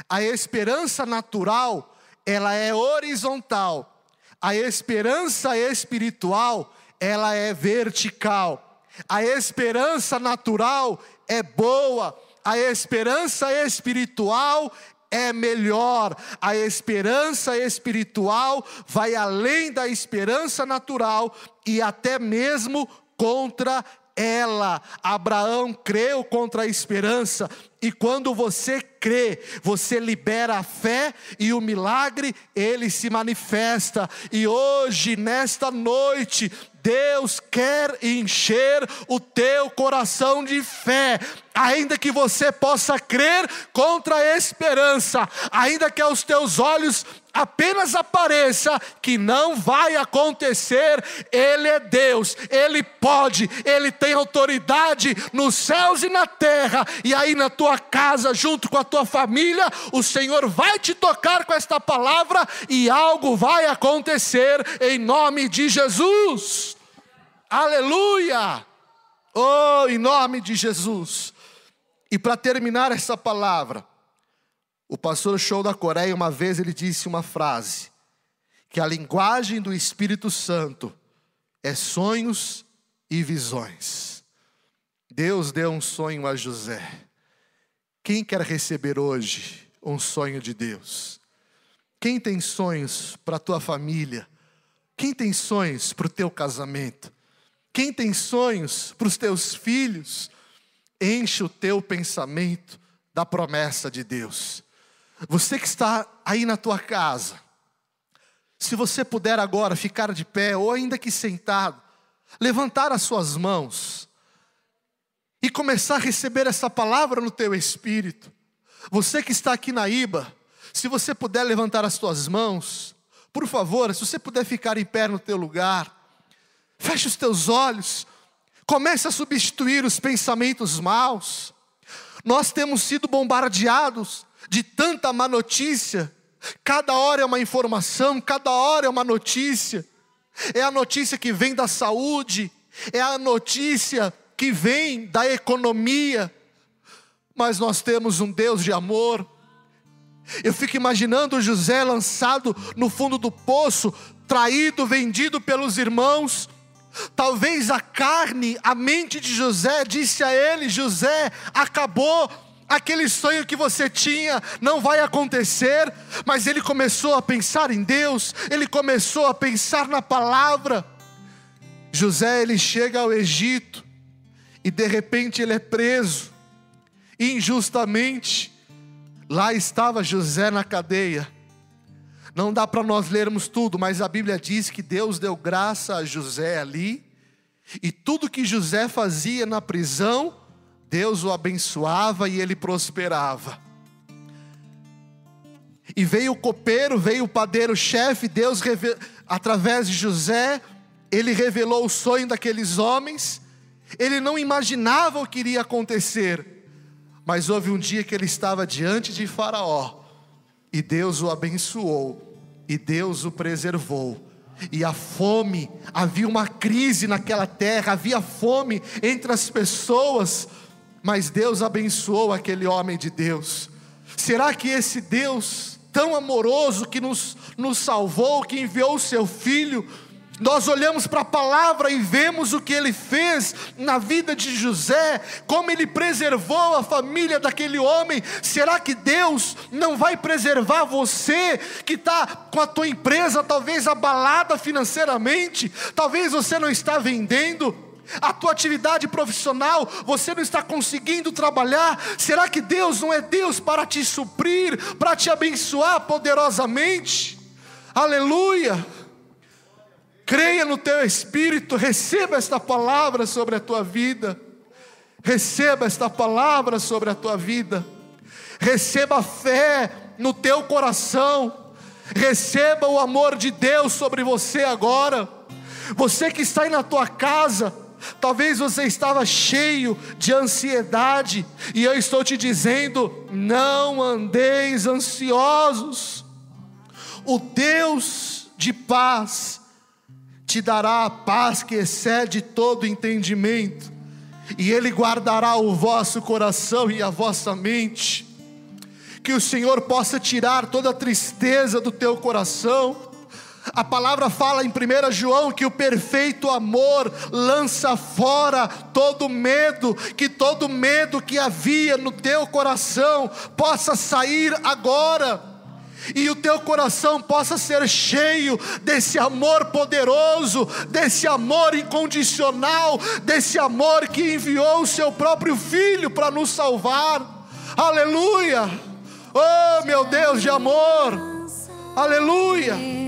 A 0.09 0.23
esperança 0.23 1.05
natural, 1.05 1.95
ela 2.25 2.53
é 2.55 2.75
horizontal. 2.75 4.03
A 4.41 4.55
esperança 4.55 5.57
espiritual, 5.57 6.73
ela 7.01 7.35
é 7.35 7.53
vertical. 7.55 8.83
A 9.09 9.23
esperança 9.25 10.19
natural 10.19 11.01
é 11.27 11.43
boa, 11.43 12.17
a 12.45 12.57
esperança 12.57 13.53
espiritual 13.65 14.71
é 15.11 15.33
melhor. 15.33 16.17
A 16.41 16.57
esperança 16.57 17.57
espiritual 17.57 18.65
vai 18.87 19.15
além 19.15 19.73
da 19.73 19.89
esperança 19.89 20.67
natural 20.67 21.35
e 21.65 21.81
até 21.81 22.19
mesmo 22.19 22.89
contra 23.17 23.85
ela. 24.17 24.81
Abraão 25.03 25.73
creu 25.73 26.25
contra 26.25 26.63
a 26.63 26.67
esperança, 26.67 27.49
e 27.81 27.93
quando 27.93 28.35
você 28.35 28.81
crê, 28.81 29.39
você 29.63 30.01
libera 30.01 30.57
a 30.57 30.63
fé 30.63 31.13
e 31.39 31.53
o 31.53 31.61
milagre 31.61 32.35
ele 32.57 32.89
se 32.89 33.11
manifesta. 33.11 34.09
E 34.33 34.47
hoje, 34.47 35.17
nesta 35.17 35.71
noite, 35.71 36.51
Deus 36.83 37.41
quer 37.41 37.99
encher 38.03 38.89
o 39.07 39.21
teu 39.21 39.69
coração 39.71 40.43
de 40.43 40.63
fé, 40.63 41.19
ainda 41.55 41.97
que 41.97 42.11
você 42.11 42.51
possa 42.51 42.99
crer 42.99 43.49
contra 43.73 44.17
a 44.17 44.37
esperança, 44.37 45.29
ainda 45.53 45.91
que 45.91 46.03
aos 46.03 46.25
teus 46.25 46.59
olhos 46.59 47.07
apenas 47.33 47.95
apareça 47.95 48.81
que 49.01 49.19
não 49.19 49.57
vai 49.57 49.97
acontecer, 49.97 51.03
Ele 51.33 51.69
é 51.69 51.81
Deus, 51.81 52.37
Ele 52.51 52.83
pode, 52.83 53.49
Ele 53.65 53.91
tem 53.93 54.13
autoridade 54.13 55.17
nos 55.33 55.55
céus 55.55 56.03
e 56.03 56.09
na 56.09 56.27
terra, 56.27 56.87
e 57.05 57.15
aí 57.15 57.35
na 57.35 57.51
tua 57.51 57.79
casa, 57.79 58.35
junto 58.35 58.69
com 58.69 58.79
a 58.79 58.85
tua 58.85 59.05
família, 59.05 59.69
o 59.93 60.03
Senhor 60.03 60.49
vai 60.49 60.79
te 60.79 60.95
tocar 60.95 61.45
com 61.45 61.53
esta 61.53 61.81
palavra 61.81 62.47
e 62.69 62.91
algo 62.91 63.37
vai 63.37 63.67
acontecer 63.67 64.65
em 64.81 64.99
nome 64.99 65.49
de 65.49 65.69
Jesus. 65.69 66.77
Aleluia! 67.51 68.65
Oh, 69.37 69.89
em 69.89 69.99
nome 69.99 70.41
de 70.41 70.55
Jesus. 70.55 71.34
E 72.15 72.19
para 72.19 72.37
terminar 72.37 72.93
essa 72.93 73.17
palavra, 73.17 73.85
o 74.89 74.97
pastor 74.97 75.37
Show 75.37 75.65
da 75.65 75.75
Coreia, 75.75 76.15
uma 76.15 76.31
vez, 76.31 76.61
ele 76.61 76.73
disse 76.73 77.09
uma 77.09 77.25
frase: 77.25 77.91
que 78.71 78.81
a 78.81 78.87
linguagem 78.87 79.61
do 79.61 79.75
Espírito 79.75 80.31
Santo 80.31 80.95
é 81.61 81.75
sonhos 81.75 82.65
e 83.11 83.21
visões. 83.21 84.23
Deus 85.11 85.51
deu 85.51 85.73
um 85.73 85.81
sonho 85.81 86.25
a 86.25 86.37
José. 86.37 86.81
Quem 88.01 88.23
quer 88.23 88.43
receber 88.43 88.97
hoje 88.97 89.69
um 89.83 89.99
sonho 89.99 90.41
de 90.41 90.55
Deus? 90.55 91.21
Quem 91.99 92.21
tem 92.21 92.41
sonhos 92.41 93.17
para 93.25 93.39
a 93.39 93.41
tua 93.41 93.59
família? 93.59 94.29
Quem 94.97 95.13
tem 95.13 95.33
sonhos 95.33 95.93
para 95.93 96.07
o 96.07 96.11
teu 96.11 96.31
casamento? 96.31 97.13
Quem 97.73 97.93
tem 97.93 98.15
sonhos 98.15 98.93
para 98.97 99.09
os 99.09 99.17
teus 99.17 99.53
filhos, 99.53 100.31
enche 101.01 101.43
o 101.43 101.49
teu 101.49 101.81
pensamento 101.83 102.81
da 103.13 103.25
promessa 103.25 103.91
de 103.91 104.03
Deus. 104.03 104.63
Você 105.29 105.59
que 105.59 105.67
está 105.67 106.07
aí 106.25 106.45
na 106.45 106.57
tua 106.57 106.79
casa, 106.79 107.41
se 108.59 108.77
você 108.77 109.05
puder 109.05 109.39
agora 109.39 109.77
ficar 109.77 110.13
de 110.13 110.25
pé, 110.25 110.57
ou 110.57 110.73
ainda 110.73 110.99
que 110.99 111.11
sentado, 111.11 111.81
levantar 112.41 112.93
as 112.93 113.03
suas 113.03 113.37
mãos 113.37 114.09
e 115.43 115.51
começar 115.51 115.97
a 115.97 116.01
receber 116.01 116.47
essa 116.47 116.71
palavra 116.71 117.21
no 117.21 117.31
teu 117.31 117.55
espírito. 117.55 118.33
Você 118.91 119.23
que 119.23 119.33
está 119.33 119.53
aqui 119.53 119.73
na 119.73 119.89
IBA, 119.89 120.33
se 120.73 120.89
você 120.89 121.15
puder 121.15 121.45
levantar 121.45 121.85
as 121.85 121.99
tuas 121.99 122.27
mãos, 122.27 122.95
por 123.33 123.47
favor, 123.47 123.95
se 123.95 124.05
você 124.05 124.19
puder 124.19 124.45
ficar 124.45 124.79
em 124.79 124.85
pé 124.85 125.07
no 125.07 125.19
teu 125.19 125.37
lugar, 125.37 126.05
Feche 126.79 127.07
os 127.07 127.17
teus 127.17 127.49
olhos. 127.49 128.07
Comece 128.67 129.09
a 129.09 129.11
substituir 129.11 129.85
os 129.85 130.01
pensamentos 130.01 130.81
maus. 130.81 131.53
Nós 132.25 132.53
temos 132.53 132.83
sido 132.83 133.07
bombardeados 133.07 134.27
de 134.49 134.63
tanta 134.63 135.13
má 135.13 135.29
notícia. 135.29 136.15
Cada 136.63 136.95
hora 136.95 137.23
é 137.23 137.25
uma 137.25 137.41
informação, 137.41 138.21
cada 138.21 138.51
hora 138.51 138.87
é 138.87 138.89
uma 138.89 139.05
notícia. 139.05 139.87
É 140.55 140.63
a 140.63 140.71
notícia 140.71 141.17
que 141.17 141.33
vem 141.33 141.55
da 141.55 141.69
saúde, 141.69 142.51
é 142.93 143.01
a 143.01 143.19
notícia 143.19 144.13
que 144.37 144.51
vem 144.51 145.07
da 145.07 145.31
economia. 145.31 146.35
Mas 147.35 147.59
nós 147.59 147.83
temos 147.83 148.21
um 148.21 148.31
Deus 148.33 148.65
de 148.65 148.73
amor. 148.73 149.27
Eu 150.43 150.55
fico 150.55 150.77
imaginando 150.77 151.41
José 151.41 151.85
lançado 151.85 152.57
no 152.77 152.89
fundo 152.89 153.19
do 153.19 153.31
poço, 153.31 153.93
traído, 154.27 154.87
vendido 154.87 155.41
pelos 155.41 155.77
irmãos, 155.77 156.49
Talvez 157.17 157.71
a 157.71 157.81
carne, 157.81 158.57
a 158.63 158.75
mente 158.75 159.21
de 159.21 159.35
José 159.35 159.85
disse 159.85 160.23
a 160.23 160.33
ele: 160.33 160.69
José, 160.69 161.31
acabou, 161.53 162.31
aquele 162.69 163.09
sonho 163.09 163.47
que 163.47 163.57
você 163.57 163.89
tinha 163.91 164.43
não 164.61 164.81
vai 164.81 165.01
acontecer, 165.01 165.93
mas 166.25 166.47
ele 166.47 166.61
começou 166.61 167.15
a 167.15 167.23
pensar 167.23 167.71
em 167.71 167.83
Deus, 167.83 168.35
ele 168.51 168.67
começou 168.67 169.27
a 169.27 169.35
pensar 169.35 169.89
na 169.89 170.01
palavra. 170.01 170.85
José 171.93 172.43
ele 172.43 172.59
chega 172.59 173.01
ao 173.01 173.13
Egito 173.13 173.85
e 174.65 174.71
de 174.71 174.87
repente 174.87 175.41
ele 175.41 175.53
é 175.53 175.59
preso 175.59 176.33
injustamente. 177.19 178.53
Lá 179.29 179.53
estava 179.53 180.03
José 180.03 180.51
na 180.51 180.65
cadeia. 180.65 181.29
Não 182.35 182.53
dá 182.53 182.67
para 182.67 182.83
nós 182.83 183.11
lermos 183.11 183.47
tudo, 183.47 183.79
mas 183.79 184.01
a 184.01 184.09
Bíblia 184.09 184.39
diz 184.39 184.69
que 184.69 184.83
Deus 184.83 185.19
deu 185.19 185.37
graça 185.37 185.97
a 185.97 186.05
José 186.05 186.59
ali, 186.59 187.05
e 187.83 187.93
tudo 187.93 188.29
que 188.29 188.45
José 188.45 188.89
fazia 188.89 189.47
na 189.47 189.61
prisão, 189.61 190.37
Deus 190.91 191.25
o 191.25 191.33
abençoava 191.33 192.29
e 192.29 192.41
ele 192.41 192.55
prosperava. 192.55 193.59
E 195.97 196.05
veio 196.05 196.33
o 196.33 196.37
copeiro, 196.37 196.99
veio 196.99 197.25
o 197.25 197.29
padeiro-chefe, 197.29 198.27
Deus, 198.27 198.61
através 199.27 199.87
de 199.89 199.95
José, 199.95 200.61
ele 201.11 201.33
revelou 201.33 201.85
o 201.85 201.89
sonho 201.89 202.27
daqueles 202.27 202.79
homens. 202.79 203.41
Ele 203.99 204.19
não 204.19 204.39
imaginava 204.39 205.21
o 205.21 205.27
que 205.27 205.39
iria 205.39 205.61
acontecer, 205.61 206.67
mas 207.25 207.49
houve 207.49 207.71
um 207.71 207.79
dia 207.79 208.03
que 208.03 208.15
ele 208.15 208.25
estava 208.25 208.67
diante 208.67 209.13
de 209.13 209.27
Faraó, 209.27 210.04
e 210.75 210.83
Deus 210.83 211.23
o 211.23 211.31
abençoou, 211.31 212.37
e 212.69 212.77
Deus 212.77 213.25
o 213.25 213.31
preservou. 213.31 214.21
E 214.73 214.85
a 214.85 214.93
fome, 214.93 215.71
havia 215.93 216.27
uma 216.27 216.49
crise 216.49 217.07
naquela 217.07 217.47
terra, 217.47 217.93
havia 217.93 218.21
fome 218.21 218.83
entre 219.01 219.31
as 219.33 219.49
pessoas, 219.49 220.49
mas 221.01 221.31
Deus 221.31 221.63
abençoou 221.63 222.33
aquele 222.33 222.67
homem 222.67 222.99
de 222.99 223.09
Deus. 223.09 223.71
Será 224.17 224.53
que 224.53 224.67
esse 224.67 225.01
Deus 225.01 225.79
tão 225.93 226.17
amoroso 226.17 226.89
que 226.89 227.01
nos, 227.01 227.37
nos 227.57 227.79
salvou, 227.79 228.43
que 228.43 228.59
enviou 228.59 228.97
o 228.97 229.01
seu 229.01 229.29
filho, 229.29 229.89
nós 230.41 230.67
olhamos 230.67 231.07
para 231.07 231.21
a 231.21 231.25
palavra 231.25 231.91
e 231.91 231.99
vemos 231.99 232.53
o 232.53 232.61
que 232.61 232.73
ele 232.73 232.93
fez 232.93 233.55
na 233.79 233.99
vida 233.99 234.35
de 234.35 234.55
José, 234.55 235.21
como 235.47 235.71
ele 235.71 235.87
preservou 235.87 236.77
a 236.77 236.83
família 236.83 237.39
daquele 237.39 237.79
homem. 237.79 238.23
Será 238.43 238.81
que 238.81 238.95
Deus 238.95 239.57
não 239.71 239.97
vai 239.97 240.17
preservar 240.17 240.85
você 240.85 241.59
que 241.85 241.95
está 241.95 242.27
com 242.51 242.61
a 242.61 242.67
tua 242.67 242.89
empresa 242.89 243.45
talvez 243.45 243.87
abalada 243.87 244.59
financeiramente? 244.59 245.71
Talvez 245.95 246.33
você 246.33 246.59
não 246.59 246.69
está 246.69 246.99
vendendo, 246.99 247.77
a 248.21 248.33
tua 248.33 248.53
atividade 248.53 249.09
profissional, 249.09 249.89
você 250.05 250.35
não 250.35 250.43
está 250.43 250.63
conseguindo 250.63 251.33
trabalhar, 251.33 251.99
será 252.19 252.49
que 252.49 252.61
Deus 252.61 253.01
não 253.01 253.13
é 253.13 253.21
Deus 253.21 253.59
para 253.61 253.87
te 253.87 254.05
suprir, 254.05 254.97
para 254.97 255.17
te 255.17 255.31
abençoar 255.31 256.01
poderosamente? 256.03 257.39
Aleluia! 257.95 259.04
Creia 260.27 260.65
no 260.65 260.79
teu 260.79 261.05
espírito, 261.05 261.77
receba 261.77 262.37
esta 262.37 262.59
palavra 262.59 263.27
sobre 263.27 263.57
a 263.57 263.61
tua 263.61 263.85
vida. 263.85 264.41
Receba 265.23 265.87
esta 265.87 266.09
palavra 266.09 266.79
sobre 266.79 267.11
a 267.11 267.15
tua 267.15 267.37
vida. 267.37 267.85
Receba 268.59 269.23
fé 269.23 269.91
no 270.19 270.33
teu 270.33 270.63
coração. 270.63 271.73
Receba 272.15 272.89
o 272.89 272.99
amor 272.99 273.37
de 273.37 273.51
Deus 273.51 273.93
sobre 273.93 274.23
você 274.23 274.65
agora. 274.65 275.29
Você 275.95 276.31
que 276.31 276.43
está 276.43 276.63
aí 276.63 276.71
na 276.71 276.83
tua 276.83 277.07
casa, 277.07 277.75
talvez 278.21 278.59
você 278.59 278.85
estava 278.85 279.25
cheio 279.27 279.99
de 280.19 280.33
ansiedade, 280.33 281.45
e 281.75 281.85
eu 281.85 281.95
estou 281.95 282.25
te 282.25 282.37
dizendo: 282.37 283.27
não 283.31 284.03
andeis 284.03 284.87
ansiosos. 284.87 286.25
O 287.27 287.39
Deus 287.39 288.49
de 288.57 288.73
paz 288.73 289.64
te 290.47 290.61
dará 290.61 291.05
a 291.05 291.11
paz 291.11 291.63
que 291.63 291.75
excede 291.75 292.41
todo 292.41 292.87
entendimento, 292.87 293.93
e 294.59 294.71
Ele 294.71 294.91
guardará 294.91 295.57
o 295.57 295.75
vosso 295.75 296.21
coração 296.21 296.91
e 296.91 297.03
a 297.03 297.11
vossa 297.11 297.57
mente. 297.57 298.27
Que 299.23 299.33
o 299.33 299.41
Senhor 299.41 299.81
possa 299.83 300.21
tirar 300.21 300.67
toda 300.67 300.91
a 300.91 300.95
tristeza 300.95 301.81
do 301.81 301.91
teu 301.91 302.19
coração. 302.19 302.95
A 303.75 303.83
palavra 303.83 304.29
fala 304.29 304.63
em 304.63 304.69
1 304.69 305.11
João 305.11 305.51
que 305.51 305.65
o 305.65 305.71
perfeito 305.71 306.51
amor 306.51 307.11
lança 307.33 307.97
fora 307.97 308.69
todo 308.69 309.27
medo, 309.27 309.95
que 309.95 310.29
todo 310.29 310.69
medo 310.69 311.23
que 311.23 311.39
havia 311.39 311.97
no 311.97 312.13
teu 312.13 312.47
coração 312.47 313.31
possa 313.57 313.97
sair 313.97 314.55
agora 314.63 315.54
e 316.15 316.29
o 316.29 316.37
teu 316.37 316.61
coração 316.61 317.21
possa 317.21 317.57
ser 317.57 317.89
cheio 317.89 318.59
desse 318.83 319.19
amor 319.19 319.67
poderoso, 319.67 320.67
desse 320.89 321.27
amor 321.27 321.75
incondicional, 321.75 322.99
desse 323.23 323.59
amor 323.59 324.09
que 324.09 324.35
enviou 324.35 324.83
o 324.83 324.87
seu 324.87 325.13
próprio 325.13 325.57
filho 325.57 326.11
para 326.11 326.31
nos 326.31 326.51
salvar. 326.51 327.47
Aleluia! 327.77 328.69
Oh, 329.33 329.85
meu 329.85 330.05
Deus 330.05 330.41
de 330.43 330.49
amor! 330.49 331.19
Aleluia! 331.97 333.04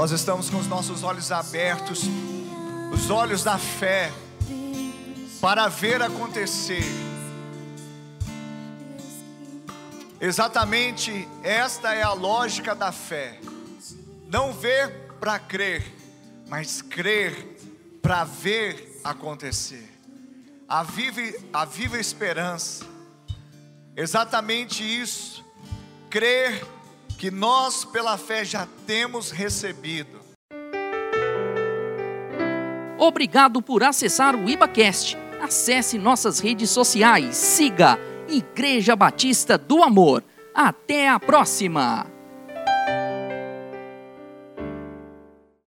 Nós 0.00 0.12
estamos 0.12 0.48
com 0.48 0.58
os 0.58 0.68
nossos 0.68 1.02
olhos 1.02 1.32
abertos, 1.32 2.04
os 2.92 3.10
olhos 3.10 3.42
da 3.42 3.58
fé, 3.58 4.12
para 5.40 5.66
ver 5.66 6.00
acontecer. 6.00 6.84
Exatamente 10.20 11.28
esta 11.42 11.94
é 11.94 12.04
a 12.04 12.12
lógica 12.12 12.76
da 12.76 12.92
fé. 12.92 13.40
Não 14.28 14.52
ver 14.52 15.08
para 15.18 15.36
crer, 15.36 15.92
mas 16.46 16.80
crer 16.80 17.58
para 18.00 18.22
ver 18.22 19.00
acontecer. 19.02 19.90
A 20.68 20.84
viva, 20.84 21.38
a 21.52 21.64
viva 21.64 21.98
esperança, 21.98 22.86
exatamente 23.96 24.80
isso, 24.84 25.44
crer 26.08 26.64
que 27.18 27.32
nós, 27.32 27.84
pela 27.84 28.16
fé, 28.16 28.44
já 28.44 28.66
temos 28.86 29.32
recebido. 29.32 30.20
Obrigado 32.96 33.60
por 33.60 33.82
acessar 33.82 34.36
o 34.36 34.48
IbaCast. 34.48 35.18
Acesse 35.42 35.98
nossas 35.98 36.38
redes 36.38 36.70
sociais. 36.70 37.36
Siga 37.36 37.98
Igreja 38.28 38.94
Batista 38.94 39.58
do 39.58 39.82
Amor. 39.82 40.22
Até 40.54 41.08
a 41.08 41.18
próxima! 41.18 42.17